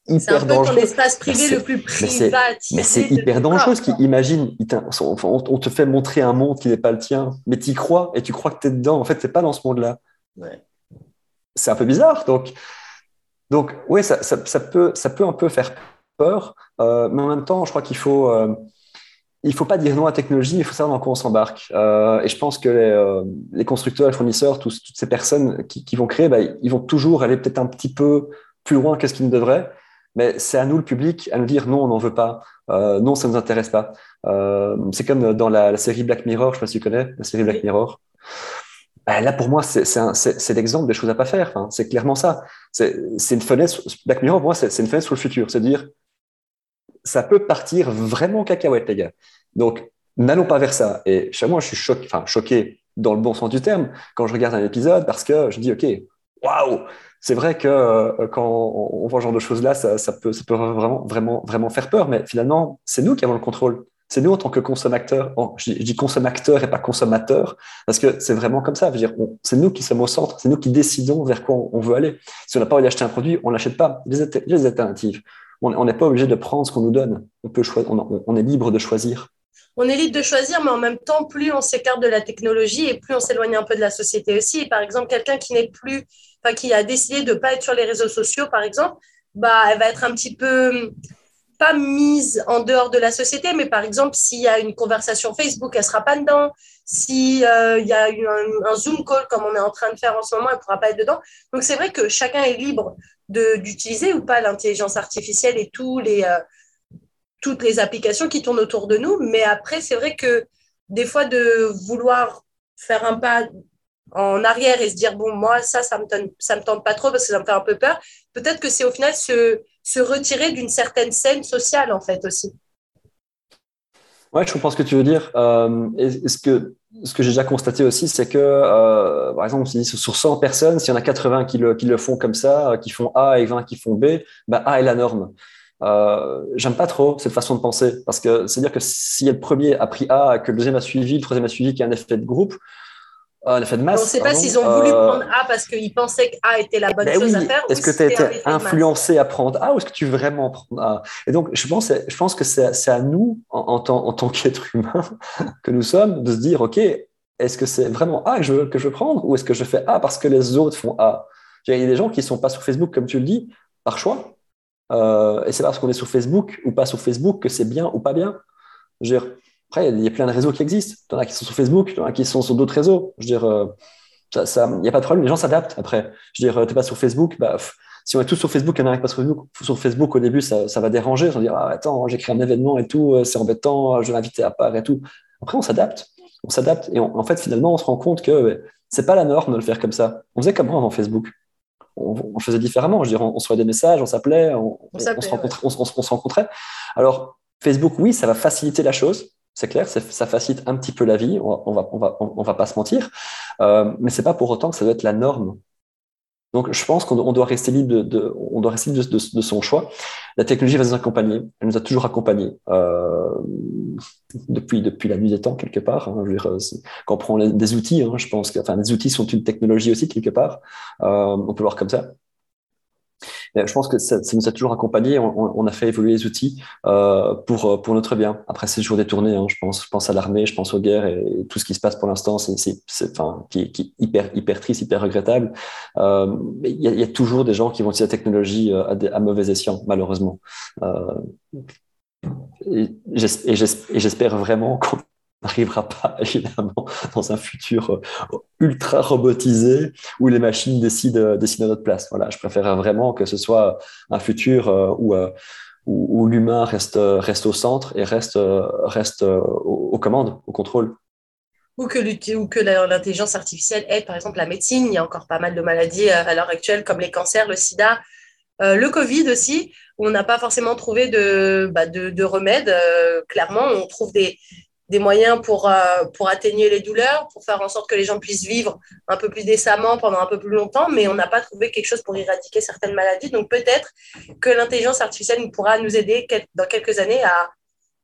hyper 0.09 0.37
un 0.37 0.41
peu 0.41 0.47
dangereux. 0.47 0.77
ton 0.77 0.83
espace 0.83 1.17
privé 1.17 1.49
le 1.49 1.63
plus 1.63 1.83
privatisé. 1.83 2.31
Mais 2.73 2.83
c'est 2.83 3.11
hyper 3.11 3.41
dangereux, 3.41 3.75
ce 3.75 3.83
qui 3.83 3.93
imagine, 3.99 4.55
on, 5.01 5.59
te 5.59 5.71
fait 5.71 5.87
montrer 5.87 6.21
un 6.21 6.33
monde 6.33 6.59
qui 6.59 6.69
n'est 6.69 6.77
pas 6.77 6.93
le 6.93 6.99
tien, 6.99 7.31
mais 7.47 7.59
tu 7.59 7.71
y 7.71 7.75
crois 7.75 8.11
et 8.15 8.23
tu 8.23 8.33
crois 8.33 8.51
que 8.51 8.61
tu 8.61 8.67
es 8.67 8.71
dedans. 8.71 9.01
En 9.01 9.05
fait, 9.05 9.19
tu 9.19 9.29
pas 9.29 9.43
dans 9.43 9.53
ce 9.53 9.61
monde-là. 9.65 9.99
C'est 11.55 11.71
un 11.71 11.77
peu 11.77 11.85
bizarre. 11.85 12.25
Donc, 12.25 12.53
donc 13.51 13.77
oui, 13.89 14.03
ça, 14.03 14.23
ça, 14.23 14.45
ça, 14.45 14.61
peut, 14.61 14.93
ça 14.95 15.11
peut 15.11 15.25
un 15.25 15.33
peu 15.33 15.49
faire 15.49 15.73
peur, 16.17 16.55
euh, 16.81 17.09
mais 17.11 17.23
en 17.23 17.29
même 17.29 17.45
temps, 17.45 17.65
je 17.65 17.71
crois 17.71 17.83
qu'il 17.83 17.97
faut. 17.97 18.31
Euh, 18.31 18.55
il 19.45 19.55
faut 19.55 19.65
pas 19.65 19.79
dire 19.79 19.95
non 19.97 20.07
à 20.07 20.11
la 20.11 20.13
technologie, 20.13 20.57
il 20.57 20.65
faut 20.65 20.73
savoir 20.73 20.97
dans 20.97 21.03
quoi 21.03 21.13
on 21.13 21.17
s'embarque. 21.17 21.69
Euh, 21.73 22.21
et 22.23 22.29
je 22.29 22.39
pense 22.39 22.59
que 22.59 22.69
les, 22.69 22.79
euh, 22.79 23.25
les, 23.53 23.65
constructeurs, 23.65 24.07
les 24.07 24.13
fournisseurs, 24.13 24.59
toutes 24.59 24.75
ces 24.95 25.09
personnes 25.09 25.67
qui, 25.67 25.85
qui 25.85 25.97
vont 25.97 26.07
créer, 26.07 26.29
bah, 26.29 26.39
ils 26.41 26.71
vont 26.71 26.81
toujours 26.81 27.23
aller 27.23 27.37
peut-être 27.37 27.59
un 27.59 27.67
petit 27.67 27.93
peu 27.93 28.29
plus 28.65 28.77
loin 28.77 28.97
que 28.97 29.07
ce 29.07 29.15
qu'ils 29.15 29.27
ne 29.27 29.31
devraient. 29.31 29.71
Mais 30.15 30.39
c'est 30.39 30.59
à 30.59 30.67
nous, 30.67 30.77
le 30.77 30.85
public, 30.85 31.29
à 31.33 31.39
nous 31.39 31.47
dire 31.47 31.67
non, 31.67 31.83
on 31.83 31.89
n'en 31.89 31.99
veut 31.99 32.15
pas. 32.15 32.43
Euh, 32.71 33.01
non, 33.01 33.15
ça 33.15 33.27
ne 33.27 33.33
nous 33.33 33.39
intéresse 33.39 33.71
pas. 33.71 33.93
Euh, 34.27 34.77
c'est 34.93 35.05
comme 35.05 35.33
dans 35.33 35.49
la, 35.49 35.73
la, 35.73 35.79
série 35.79 36.05
Black 36.05 36.27
Mirror, 36.27 36.55
je 36.55 36.57
ne 36.57 36.61
sais 36.61 36.61
pas 36.61 36.67
si 36.67 36.79
tu 36.79 36.85
connais, 36.85 37.13
la 37.19 37.25
série 37.25 37.45
Black 37.45 37.65
Mirror. 37.65 38.01
Bah, 39.07 39.21
là, 39.21 39.33
pour 39.33 39.49
moi, 39.49 39.63
c'est 39.63 40.55
l'exemple 40.55 40.87
des 40.87 40.95
choses 40.95 41.11
à 41.11 41.15
pas 41.15 41.25
faire. 41.25 41.49
Enfin, 41.49 41.69
c'est 41.71 41.89
clairement 41.89 42.15
ça. 42.15 42.45
C'est 42.71 42.95
une 43.31 43.41
fenêtre. 43.41 43.83
Black 44.07 44.23
Mirror, 44.23 44.39
pour 44.39 44.49
moi, 44.49 44.55
c'est 44.55 44.67
une 44.79 44.87
fenêtre 44.87 45.07
sur 45.07 45.15
le 45.15 45.21
futur. 45.21 45.51
C'est 45.51 45.61
dire 45.61 45.89
ça 47.05 47.23
peut 47.23 47.47
partir 47.47 47.91
vraiment 47.91 48.45
cacahuète, 48.45 48.89
les 48.89 48.97
gars. 48.97 49.11
Donc, 49.55 49.85
n'allons 50.17 50.47
pas 50.47 50.59
vers 50.59 50.73
ça. 50.73 51.03
Et 51.07 51.31
chez 51.33 51.47
moi, 51.47 51.61
je 51.61 51.67
suis 51.67 51.77
choqué, 51.77 52.07
enfin, 52.07 52.25
choqué 52.27 52.81
dans 52.97 53.15
le 53.15 53.21
bon 53.21 53.35
sens 53.35 53.51
du 53.51 53.61
terme 53.61 53.91
quand 54.15 54.27
je 54.27 54.33
regarde 54.33 54.55
un 54.55 54.65
épisode 54.65 55.07
parce 55.07 55.25
que 55.25 55.51
je 55.51 55.61
dis, 55.61 55.73
OK, 55.73 55.87
waouh, 56.43 56.81
c'est 57.21 57.35
vrai 57.35 57.57
que 57.57 57.69
euh, 57.69 58.27
quand 58.29 58.45
on, 58.45 59.07
voit 59.07 59.21
ce 59.21 59.25
genre 59.25 59.33
de 59.33 59.39
choses-là, 59.39 59.75
ça, 59.75 59.99
ça, 59.99 60.13
peut, 60.13 60.33
ça 60.33 60.43
peut 60.47 60.55
vraiment, 60.55 61.05
vraiment, 61.07 61.45
vraiment 61.47 61.71
faire 61.71 61.89
peur. 61.89 62.09
Mais 62.09 62.25
finalement, 62.27 62.81
c'est 62.85 63.03
nous 63.03 63.15
qui 63.15 63.25
avons 63.25 63.35
le 63.35 63.41
contrôle. 63.41 63.85
C'est 64.09 64.21
nous 64.21 64.33
en 64.33 64.37
tant 64.37 64.51
que 64.51 64.61
consommateurs. 64.61 65.33
je, 65.57 65.73
dis, 65.73 65.97
consommateur 65.97 66.63
et 66.63 66.69
pas 66.69 66.79
consommateur 66.79 67.57
parce 67.87 67.99
que 67.99 68.21
c'est 68.21 68.35
vraiment 68.35 68.61
comme 68.61 68.75
ça. 68.75 68.93
C'est 69.43 69.57
nous 69.57 69.71
qui 69.71 69.83
sommes 69.83 70.03
au 70.03 70.07
centre. 70.07 70.39
C'est 70.39 70.51
nous 70.51 70.59
qui 70.59 70.71
décidons 70.71 71.25
vers 71.25 71.43
quoi 71.45 71.57
on, 71.73 71.81
veut 71.81 71.95
aller. 71.95 72.19
Si 72.47 72.59
on 72.59 72.61
n'a 72.61 72.67
pas 72.67 72.75
envie 72.75 72.83
d'acheter 72.83 73.05
un 73.05 73.09
produit, 73.09 73.39
on 73.43 73.49
l'achète 73.49 73.79
pas. 73.79 74.03
Les, 74.05 74.19
les 74.47 74.67
alternatives 74.67 75.23
on 75.63 75.85
n'est 75.85 75.95
pas 75.95 76.07
obligé 76.07 76.27
de 76.27 76.35
prendre 76.35 76.67
ce 76.67 76.73
qu'on 76.73 76.81
nous 76.81 76.91
donne. 76.91 77.27
On, 77.45 77.49
peut 77.49 77.63
on, 78.27 78.37
est 78.37 78.43
libre 78.43 78.71
de 78.71 78.79
choisir. 78.79 79.29
On 79.77 79.89
est 79.89 79.97
libre 79.97 80.15
de 80.15 80.23
choisir, 80.23 80.63
mais 80.63 80.71
en 80.71 80.79
même 80.79 80.99
temps, 80.99 81.25
plus 81.25 81.53
on 81.53 81.61
s'écarte 81.61 82.03
de 82.03 82.09
la 82.09 82.21
technologie 82.21 82.89
et 82.89 82.99
plus 82.99 83.15
on 83.15 83.21
s'éloigne 83.21 83.57
un 83.57 83.63
peu 83.63 83.75
de 83.75 83.81
la 83.81 83.91
société 83.91 84.37
aussi. 84.37 84.67
Par 84.67 84.81
exemple, 84.81 85.07
quelqu'un 85.07 85.39
qui 85.39 85.55
n'est 85.55 85.69
plus, 85.69 86.05
qui 86.57 86.73
a 86.73 86.83
décidé 86.83 87.23
de 87.23 87.35
ne 87.35 87.39
pas 87.39 87.55
être 87.55 87.63
sur 87.63 87.75
les 87.75 87.85
réseaux 87.85 88.09
sociaux, 88.09 88.47
par 88.51 88.63
exemple, 88.63 88.97
bah, 89.35 89.63
elle 89.71 89.79
va 89.79 89.89
être 89.89 90.05
un 90.05 90.13
petit 90.13 90.37
peu 90.37 90.93
pas 91.59 91.75
mise 91.75 92.43
en 92.49 92.61
dehors 92.61 92.91
de 92.91 92.99
la 92.99 93.13
société, 93.13 93.53
mais 93.53 93.67
par 93.67 93.85
exemple, 93.85 94.17
s'il 94.17 94.41
y 94.41 94.49
a 94.49 94.59
une 94.59 94.75
conversation 94.75 95.33
Facebook, 95.33 95.73
elle 95.77 95.85
sera 95.85 96.01
pas 96.01 96.19
dedans. 96.19 96.51
S'il 96.85 97.45
euh, 97.45 97.79
y 97.79 97.93
a 97.93 98.07
un, 98.07 98.75
Zoom 98.75 99.05
call 99.05 99.27
comme 99.31 99.45
on 99.45 99.55
est 99.55 99.61
en 99.61 99.71
train 99.71 99.93
de 99.93 99.99
faire 99.99 100.17
en 100.17 100.23
ce 100.23 100.35
moment, 100.35 100.49
elle 100.51 100.59
pourra 100.59 100.81
pas 100.81 100.91
être 100.91 100.99
dedans. 100.99 101.21
Donc, 101.53 101.63
c'est 101.63 101.77
vrai 101.77 101.91
que 101.91 102.09
chacun 102.09 102.43
est 102.43 102.57
libre 102.57 102.97
d'utiliser 103.33 104.13
ou 104.13 104.25
pas 104.25 104.41
l'intelligence 104.41 104.97
artificielle 104.97 105.59
et 105.59 105.71
tous 105.73 105.99
les, 105.99 106.25
euh, 106.25 106.39
toutes 107.41 107.63
les 107.63 107.79
applications 107.79 108.29
qui 108.29 108.43
tournent 108.43 108.61
autour 108.61 108.87
de 108.87 108.97
nous. 108.97 109.19
Mais 109.21 109.43
après, 109.43 109.81
c'est 109.81 109.97
vrai 109.97 110.17
que 110.17 110.47
des 110.89 111.07
fois, 111.07 111.25
de 111.25 111.73
vouloir 111.87 112.45
faire 112.77 113.05
un 113.05 113.19
pas 113.19 113.49
en 114.13 114.45
arrière 114.45 114.81
et 114.81 114.91
se 114.91 114.95
dire, 114.95 115.17
bon, 115.17 115.35
moi, 115.35 115.63
ça, 115.63 115.83
ça 115.83 115.99
me, 115.99 116.05
ça 116.39 116.57
me 116.57 116.63
tente 116.63 116.85
pas 116.85 116.95
trop 116.95 117.11
parce 117.11 117.27
que 117.27 117.33
ça 117.33 117.39
me 117.39 117.45
fait 117.45 117.53
un 117.53 117.61
peu 117.61 117.79
peur, 117.79 117.99
peut-être 118.35 118.61
que 118.61 118.69
c'est 118.69 118.85
au 118.85 118.93
final 118.93 119.15
se 119.15 119.63
se 119.83 120.01
retirer 120.01 120.53
d'une 120.53 120.69
certaine 120.69 121.13
scène 121.13 121.43
sociale, 121.43 121.93
en 121.93 122.01
fait, 122.01 122.25
aussi. 122.25 122.53
Ouais, 124.33 124.47
je 124.47 124.53
comprends 124.53 124.71
ce 124.71 124.77
que 124.77 124.83
tu 124.83 124.95
veux 124.95 125.05
dire. 125.05 125.31
Euh, 125.37 125.91
ce 126.27 126.39
que, 126.39 126.75
ce 127.05 127.13
que 127.13 127.23
j'ai 127.23 127.31
déjà 127.31 127.45
constaté 127.45 127.85
aussi, 127.85 128.09
c'est 128.09 128.27
que, 128.29 128.39
euh, 128.39 129.33
par 129.35 129.45
exemple, 129.45 129.67
sur 129.67 130.17
100 130.17 130.39
personnes, 130.39 130.79
s'il 130.79 130.89
y 130.89 130.97
en 130.97 130.99
a 130.99 131.03
80 131.03 131.45
qui 131.45 131.59
le, 131.59 131.75
qui 131.75 131.85
le, 131.85 131.99
font 131.99 132.17
comme 132.17 132.33
ça, 132.33 132.79
qui 132.81 132.89
font 132.89 133.13
A 133.15 133.39
et 133.41 133.45
20 133.45 133.65
qui 133.65 133.77
font 133.77 133.95
B, 133.95 134.21
bah 134.49 134.63
A 134.65 134.81
est 134.81 134.85
la 134.85 134.95
norme. 134.95 135.33
Euh, 135.83 136.43
J'aime 136.57 136.75
pas 136.75 136.87
trop 136.87 137.19
cette 137.19 137.33
façon 137.33 137.57
de 137.57 137.61
penser 137.61 138.05
parce 138.07 138.21
que 138.21 138.47
c'est-à-dire 138.47 138.73
que 138.73 138.81
si 138.81 139.27
le 139.27 139.39
premier 139.39 139.75
a 139.75 139.87
pris 139.87 140.07
A, 140.09 140.39
que 140.39 140.51
le 140.53 140.57
deuxième 140.57 140.77
a 140.77 140.81
suivi, 140.81 141.17
le 141.17 141.21
troisième 141.21 141.45
a 141.45 141.49
suivi, 141.49 141.71
qu'il 141.73 141.81
y 141.81 141.83
a 141.83 141.87
un 141.87 141.91
effet 141.91 142.17
de 142.17 142.25
groupe, 142.25 142.55
on 143.45 143.61
ne 143.61 143.97
sait 143.97 144.21
pas 144.21 144.35
s'ils 144.35 144.57
ont 144.59 144.79
voulu 144.79 144.91
euh, 144.91 145.09
prendre 145.09 145.25
A 145.25 145.47
parce 145.47 145.67
qu'ils 145.67 145.93
pensaient 145.93 146.31
que 146.31 146.37
A 146.43 146.61
était 146.61 146.79
la 146.79 146.93
bonne 146.93 147.07
ben 147.07 147.21
chose 147.21 147.35
à 147.35 147.41
faire. 147.41 147.65
Est-ce 147.69 147.83
que 147.83 147.91
tu 147.91 148.03
as 148.03 148.07
été 148.07 148.43
influencé 148.45 149.19
à 149.19 149.25
prendre 149.25 149.61
A 149.63 149.75
ou 149.75 149.79
est-ce 149.79 149.87
que 149.87 149.93
tu 149.93 150.07
veux 150.07 150.17
vraiment 150.17 150.51
prendre 150.51 150.81
A? 150.81 151.03
Et 151.27 151.33
donc, 151.33 151.49
je 151.53 151.67
pense, 151.67 151.93
je 152.07 152.17
pense 152.17 152.35
que 152.35 152.45
c'est 152.45 152.89
à 152.89 153.01
nous, 153.01 153.41
en, 153.51 153.81
tant, 153.81 154.07
en 154.07 154.13
tant 154.13 154.29
qu'être 154.29 154.75
humain 154.75 155.03
que 155.65 155.71
nous 155.73 155.83
sommes, 155.83 156.23
de 156.23 156.33
se 156.33 156.39
dire, 156.39 156.61
OK, 156.61 156.79
est-ce 157.39 157.59
que 157.59 157.67
c'est 157.67 157.89
vraiment 157.89 158.23
A 158.25 158.37
que 158.37 158.45
je, 158.45 158.53
veux, 158.53 158.67
que 158.67 158.79
je 158.79 158.85
veux 158.85 158.93
prendre 158.93 159.25
ou 159.25 159.35
est-ce 159.35 159.45
que 159.45 159.55
je 159.55 159.65
fais 159.65 159.85
A 159.87 159.99
parce 159.99 160.19
que 160.19 160.29
les 160.29 160.57
autres 160.57 160.77
font 160.77 160.95
A? 160.99 161.27
Il 161.67 161.79
y 161.79 161.83
a 161.83 161.87
des 161.87 161.97
gens 161.97 162.11
qui 162.11 162.21
ne 162.21 162.25
sont 162.25 162.39
pas 162.39 162.49
sur 162.49 162.63
Facebook, 162.63 162.95
comme 162.95 163.07
tu 163.07 163.19
le 163.19 163.25
dis, 163.25 163.53
par 163.83 163.99
choix. 163.99 164.37
Euh, 164.93 165.45
et 165.47 165.53
c'est 165.53 165.63
parce 165.63 165.79
qu'on 165.79 165.89
est 165.89 165.95
sur 165.95 166.09
Facebook 166.09 166.61
ou 166.65 166.73
pas 166.73 166.87
sur 166.87 167.01
Facebook 167.01 167.43
que 167.43 167.49
c'est 167.49 167.65
bien 167.65 167.91
ou 167.93 167.99
pas 167.99 168.13
bien. 168.13 168.37
Je 169.01 169.15
veux 169.15 169.21
dire, 169.21 169.37
après, 169.73 169.89
il 169.89 170.01
y 170.01 170.07
a 170.07 170.11
plein 170.11 170.27
de 170.27 170.33
réseaux 170.33 170.53
qui 170.53 170.61
existent. 170.61 170.97
Il 171.11 171.15
y 171.15 171.17
en 171.17 171.21
a 171.21 171.25
qui 171.25 171.33
sont 171.33 171.47
sur 171.47 171.55
Facebook, 171.55 171.93
il 171.93 171.97
y 171.97 172.01
en 172.01 172.05
a 172.05 172.13
qui 172.13 172.27
sont 172.27 172.43
sur 172.43 172.55
d'autres 172.55 172.75
réseaux. 172.75 173.15
Je 173.17 173.25
veux 173.25 173.27
dire, 173.27 173.45
euh, 173.45 173.69
il 174.37 174.81
n'y 174.83 174.89
a 174.89 174.93
pas 174.93 175.01
de 175.01 175.05
problème, 175.05 175.23
les 175.23 175.31
gens 175.31 175.37
s'adaptent 175.37 175.79
après. 175.79 176.13
Je 176.35 176.45
veux 176.45 176.53
dire, 176.53 176.61
tu 176.61 176.69
n'es 176.69 176.75
pas 176.75 176.83
sur 176.83 176.99
Facebook, 176.99 177.37
bah, 177.39 177.57
si 178.05 178.19
on 178.19 178.21
est 178.21 178.27
tous 178.27 178.37
sur 178.37 178.51
Facebook, 178.51 178.77
il 178.79 178.85
y 178.85 178.87
en 178.87 178.93
a 178.93 178.97
qui 178.97 179.01
pas 179.01 179.09
sur 179.09 179.23
Facebook, 179.23 179.47
sur 179.63 179.79
Facebook 179.79 180.15
au 180.15 180.21
début, 180.21 180.43
ça, 180.43 180.67
va 180.79 180.91
déranger. 180.91 181.29
On 181.29 181.33
va 181.33 181.41
dire, 181.41 181.55
ah, 181.55 181.71
attends, 181.71 182.07
j'ai 182.07 182.19
créé 182.19 182.37
un 182.37 182.41
événement 182.41 182.77
et 182.77 182.87
tout, 182.87 183.15
euh, 183.15 183.25
c'est 183.25 183.39
embêtant, 183.39 184.03
je 184.03 184.09
vais 184.09 184.13
m'inviter 184.13 184.43
à 184.43 184.51
part 184.51 184.77
et 184.77 184.83
tout. 184.83 185.01
Après, 185.41 185.57
on 185.57 185.63
s'adapte. 185.63 186.11
On 186.45 186.51
s'adapte. 186.51 186.91
Et 186.93 187.01
en 187.01 187.25
fait, 187.25 187.41
finalement, 187.41 187.73
on 187.73 187.79
se 187.79 187.85
rend 187.85 187.97
compte 187.97 188.21
que 188.21 188.63
c'est 188.91 189.07
pas 189.07 189.15
la 189.15 189.25
norme 189.25 189.53
de 189.53 189.57
le 189.57 189.65
faire 189.65 189.81
comme 189.81 189.93
ça. 189.93 190.25
On 190.35 190.43
faisait 190.43 190.53
comme 190.53 190.69
avant 190.69 190.91
Facebook. 190.91 191.29
On, 191.97 192.39
faisait 192.41 192.59
différemment. 192.59 193.05
Je 193.05 193.11
veux 193.11 193.17
dire, 193.17 193.27
on, 193.27 193.39
se 193.39 193.55
des 193.55 193.65
messages, 193.65 194.03
on 194.03 194.07
s'appelait, 194.07 194.53
on, 194.55 194.79
se 194.99 195.31
rencontrait, 195.31 195.61
on 195.63 195.71
se 196.03 196.11
rencontrait. 196.11 196.49
Alors, 196.95 197.39
Facebook, 197.61 197.95
oui, 197.99 198.13
ça 198.13 198.27
va 198.27 198.35
faciliter 198.35 198.83
la 198.83 198.93
chose 198.93 199.33
c'est 199.55 199.69
clair, 199.69 199.87
ça 199.87 200.27
facilite 200.27 200.63
un 200.67 200.77
petit 200.77 200.93
peu 200.93 201.05
la 201.05 201.17
vie, 201.17 201.39
on 201.41 201.63
on 201.67 202.43
va, 202.43 202.55
pas 202.55 202.67
se 202.67 202.79
mentir, 202.79 203.11
euh, 203.61 203.93
mais 204.01 204.11
c'est 204.11 204.23
pas 204.23 204.35
pour 204.35 204.51
autant 204.51 204.71
que 204.71 204.77
ça 204.77 204.85
doit 204.85 204.95
être 204.95 205.03
la 205.03 205.13
norme. 205.13 205.59
Donc, 206.53 206.71
je 206.71 206.85
pense 206.85 207.07
qu'on 207.07 207.33
doit 207.33 207.47
rester 207.47 207.71
libre 207.73 208.03
de, 208.03 209.41
son 209.41 209.63
choix. 209.63 209.89
La 210.37 210.45
technologie 210.45 210.77
va 210.77 210.85
nous 210.85 210.95
accompagner. 210.95 211.41
Elle 211.61 211.69
nous 211.69 211.77
a 211.79 211.81
toujours 211.81 212.05
accompagnés 212.05 212.51
euh, 212.69 213.31
depuis 214.49 215.09
la 215.09 215.17
nuit 215.17 215.31
des 215.31 215.41
temps 215.41 215.55
quelque 215.55 215.81
part. 215.81 216.09
Hein. 216.09 216.25
Euh, 216.27 216.59
quand 217.07 217.15
on 217.15 217.17
prend 217.17 217.39
des 217.39 217.75
outils, 217.75 218.03
hein, 218.03 218.13
je 218.19 218.29
pense 218.29 218.51
que, 218.51 218.59
les 218.59 218.93
outils 218.93 219.09
sont 219.09 219.27
une 219.27 219.45
technologie 219.45 219.93
aussi 219.93 220.09
quelque 220.09 220.29
part. 220.29 220.61
Euh, 221.03 221.07
on 221.07 221.55
peut 221.55 221.63
voir 221.63 221.77
comme 221.77 221.89
ça 221.89 222.13
je 223.55 223.73
pense 223.73 223.89
que 223.89 223.99
ça, 223.99 224.19
nous 224.33 224.49
a 224.49 224.53
toujours 224.53 224.73
accompagnés. 224.73 225.19
On, 225.19 225.67
a 225.67 225.73
fait 225.73 225.89
évoluer 225.89 226.13
les 226.13 226.27
outils 226.27 226.63
euh, 226.87 227.35
pour, 227.35 227.67
euh, 227.67 227.83
pour 227.83 227.95
notre 227.95 228.17
bien. 228.17 228.41
Après, 228.49 228.67
c'est 228.67 228.81
toujours 228.81 228.97
détourné. 228.97 229.35
Hein, 229.37 229.47
je, 229.49 229.57
pense, 229.61 229.85
je 229.85 229.89
pense 229.89 230.09
à 230.09 230.13
l'armée, 230.13 230.47
je 230.47 230.55
pense 230.55 230.73
aux 230.75 230.81
guerres 230.81 231.07
et, 231.07 231.47
tout 231.49 231.59
ce 231.59 231.65
qui 231.65 231.75
se 231.75 231.81
passe 231.81 231.97
pour 231.97 232.09
l'instant, 232.09 232.39
c'est, 232.39 232.83
enfin, 233.11 233.47
qui, 233.51 233.71
qui, 233.73 233.83
est 233.83 234.05
hyper, 234.05 234.31
hyper 234.35 234.61
triste, 234.61 234.81
hyper 234.83 235.03
regrettable. 235.03 235.53
Euh, 235.99 236.35
il 236.65 236.81
y, 236.81 236.89
y, 236.89 237.03
a 237.03 237.07
toujours 237.07 237.45
des 237.45 237.55
gens 237.55 237.71
qui 237.71 237.83
vont 237.83 237.91
utiliser 237.91 238.05
la 238.05 238.11
technologie 238.11 238.73
à, 238.73 238.97
à 239.13 239.21
mauvais 239.21 239.51
escient, 239.51 239.83
malheureusement. 239.87 240.39
et 242.71 242.89
j'espère 243.15 244.39
vraiment 244.39 244.79
qu'on 244.79 244.99
n'arrivera 245.43 245.89
pas 245.89 246.17
évidemment 246.21 246.87
dans 247.15 247.33
un 247.33 247.37
futur 247.37 247.91
euh, 247.91 248.39
ultra 248.61 249.01
robotisé 249.01 249.93
où 250.21 250.29
les 250.29 250.39
machines 250.39 250.81
décident, 250.81 251.21
euh, 251.21 251.37
décident 251.37 251.67
à 251.67 251.69
notre 251.69 251.83
place. 251.83 252.09
Voilà, 252.11 252.31
je 252.31 252.39
préfère 252.39 252.77
vraiment 252.77 253.13
que 253.13 253.25
ce 253.25 253.37
soit 253.37 253.79
un 254.11 254.19
futur 254.19 254.69
euh, 254.69 254.95
où, 254.99 255.15
où, 255.87 256.27
l'humain 256.27 256.65
reste, 256.65 256.97
reste 256.97 257.47
au 257.47 257.53
centre 257.53 257.93
et 257.97 258.05
reste, 258.05 258.39
reste 258.85 259.23
aux, 259.23 259.99
commandes, 259.99 260.41
au 260.47 260.53
contrôle. 260.53 260.95
Ou 261.77 261.89
que, 261.89 262.61
l'intelligence 262.61 263.35
artificielle 263.35 263.85
aide, 263.89 264.05
par 264.05 264.15
exemple, 264.15 264.39
la 264.39 264.47
médecine. 264.47 264.87
Il 264.87 264.93
y 264.93 264.99
a 264.99 265.05
encore 265.05 265.27
pas 265.27 265.41
mal 265.41 265.57
de 265.57 265.61
maladies 265.61 266.09
à 266.09 266.35
l'heure 266.35 266.51
actuelle, 266.51 266.85
comme 266.85 267.01
les 267.01 267.11
cancers, 267.11 267.49
le 267.49 267.57
sida, 267.57 268.01
le 268.61 268.89
Covid 268.91 269.29
aussi, 269.29 269.73
où 269.99 270.07
on 270.07 270.11
n'a 270.11 270.23
pas 270.23 270.39
forcément 270.39 270.77
trouvé 270.77 271.09
de, 271.09 271.69
bah, 271.75 271.87
de 271.87 272.23
remède. 272.23 272.73
clairement, 273.27 273.67
on 273.75 273.89
trouve 273.89 274.13
des, 274.13 274.39
des 274.89 274.99
moyens 274.99 275.41
pour, 275.43 275.69
euh, 275.69 276.05
pour 276.15 276.29
atténuer 276.29 276.69
les 276.69 276.81
douleurs, 276.81 277.29
pour 277.33 277.45
faire 277.45 277.61
en 277.63 277.69
sorte 277.69 277.89
que 277.89 277.95
les 277.95 278.05
gens 278.05 278.19
puissent 278.19 278.45
vivre 278.45 278.79
un 279.09 279.17
peu 279.17 279.31
plus 279.31 279.45
décemment 279.45 279.97
pendant 279.97 280.19
un 280.21 280.27
peu 280.27 280.39
plus 280.39 280.51
longtemps, 280.51 280.89
mais 280.91 281.09
on 281.09 281.15
n'a 281.15 281.27
pas 281.27 281.41
trouvé 281.41 281.71
quelque 281.71 281.87
chose 281.87 282.03
pour 282.03 282.17
éradiquer 282.17 282.61
certaines 282.61 282.95
maladies. 282.95 283.31
Donc 283.31 283.49
peut-être 283.49 283.91
que 284.41 284.51
l'intelligence 284.51 285.01
artificielle 285.01 285.51
pourra 285.51 285.79
nous 285.79 285.97
aider 285.97 286.27
dans 286.55 286.67
quelques 286.67 286.99
années 286.99 287.23
à, 287.23 287.51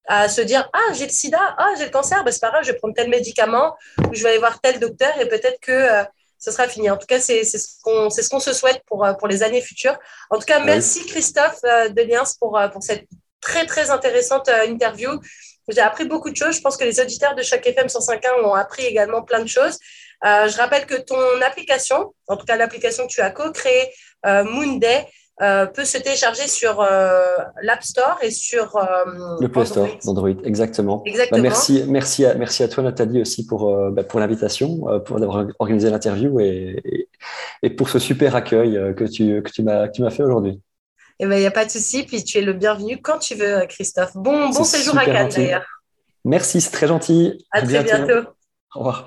à 0.06 0.28
se 0.28 0.40
dire 0.40 0.68
Ah, 0.72 0.92
j'ai 0.94 1.04
le 1.04 1.12
sida, 1.12 1.54
ah, 1.58 1.74
j'ai 1.76 1.84
le 1.84 1.90
cancer, 1.90 2.24
ben, 2.24 2.30
c'est 2.30 2.40
pas 2.40 2.50
grave, 2.50 2.64
je 2.64 2.72
vais 2.72 2.78
prendre 2.78 2.94
tel 2.94 3.08
médicament 3.08 3.76
ou 4.08 4.14
je 4.14 4.22
vais 4.22 4.30
aller 4.30 4.38
voir 4.38 4.60
tel 4.60 4.80
docteur 4.80 5.18
et 5.20 5.28
peut-être 5.28 5.60
que 5.60 5.72
euh, 5.72 6.04
ce 6.38 6.50
sera 6.52 6.68
fini. 6.68 6.88
En 6.88 6.96
tout 6.96 7.06
cas, 7.06 7.20
c'est 7.20 7.44
ce 7.44 7.82
qu'on 7.82 8.08
ce 8.08 8.26
qu'on 8.28 8.40
se 8.40 8.52
souhaite 8.52 8.82
pour, 8.86 9.04
euh, 9.04 9.12
pour 9.12 9.28
les 9.28 9.42
années 9.42 9.60
futures. 9.60 9.98
En 10.30 10.38
tout 10.38 10.46
cas, 10.46 10.60
merci 10.60 11.04
Christophe 11.06 11.60
Deliens 11.90 12.22
pour, 12.38 12.58
pour 12.72 12.82
cette 12.82 13.06
très, 13.40 13.66
très 13.66 13.90
intéressante 13.90 14.48
interview. 14.48 15.20
J'ai 15.68 15.80
appris 15.80 16.06
beaucoup 16.06 16.30
de 16.30 16.36
choses. 16.36 16.56
Je 16.56 16.60
pense 16.60 16.76
que 16.76 16.84
les 16.84 17.00
auditeurs 17.00 17.34
de 17.34 17.42
chaque 17.42 17.66
FM 17.66 17.86
105.1 17.86 18.44
ont 18.44 18.54
appris 18.54 18.84
également 18.84 19.22
plein 19.22 19.40
de 19.40 19.48
choses. 19.48 19.78
Euh, 20.24 20.48
je 20.48 20.56
rappelle 20.56 20.86
que 20.86 21.00
ton 21.00 21.16
application, 21.46 22.12
en 22.26 22.36
tout 22.36 22.44
cas 22.44 22.56
l'application 22.56 23.06
que 23.06 23.12
tu 23.12 23.20
as 23.20 23.30
co-créée, 23.30 23.88
euh, 24.26 24.44
Moonday, 24.44 25.06
euh, 25.40 25.66
peut 25.66 25.84
se 25.84 25.98
télécharger 25.98 26.48
sur 26.48 26.84
l'App 27.62 27.84
Store 27.84 28.18
et 28.22 28.32
sur 28.32 28.76
le 29.40 29.46
Play 29.46 29.66
Store 29.66 29.86
d'Android, 30.04 30.30
exactement. 30.42 31.02
exactement. 31.06 31.38
Bah, 31.38 31.42
merci, 31.42 31.84
merci, 31.86 32.26
à, 32.26 32.34
merci 32.34 32.64
à 32.64 32.68
toi 32.68 32.82
Nathalie 32.82 33.20
aussi 33.20 33.46
pour, 33.46 33.72
bah, 33.92 34.02
pour 34.02 34.18
l'invitation, 34.18 34.80
pour 35.04 35.16
avoir 35.18 35.46
organisé 35.60 35.90
l'interview 35.90 36.40
et, 36.40 37.06
et, 37.62 37.70
pour 37.70 37.88
ce 37.88 38.00
super 38.00 38.34
accueil 38.34 38.94
que 38.96 39.04
tu, 39.04 39.40
que 39.42 39.50
tu 39.52 39.62
m'as 39.62 40.10
fait 40.10 40.24
aujourd'hui. 40.24 40.60
Eh 41.20 41.26
ben, 41.26 41.36
il 41.36 41.40
n'y 41.40 41.46
a 41.46 41.50
pas 41.50 41.64
de 41.64 41.70
souci. 41.70 42.04
Puis 42.04 42.24
tu 42.24 42.38
es 42.38 42.42
le 42.42 42.52
bienvenu 42.52 43.00
quand 43.00 43.18
tu 43.18 43.34
veux, 43.34 43.64
Christophe. 43.68 44.12
Bon, 44.14 44.50
bon 44.50 44.64
séjour 44.64 44.96
à 44.98 45.04
Cannes 45.04 45.28
d'ailleurs. 45.28 45.66
Merci, 46.24 46.60
c'est 46.60 46.70
très 46.70 46.86
gentil. 46.86 47.44
À, 47.52 47.62
très 47.62 47.82
bientôt. 47.82 48.28
Au 48.74 48.80
revoir. 48.80 49.06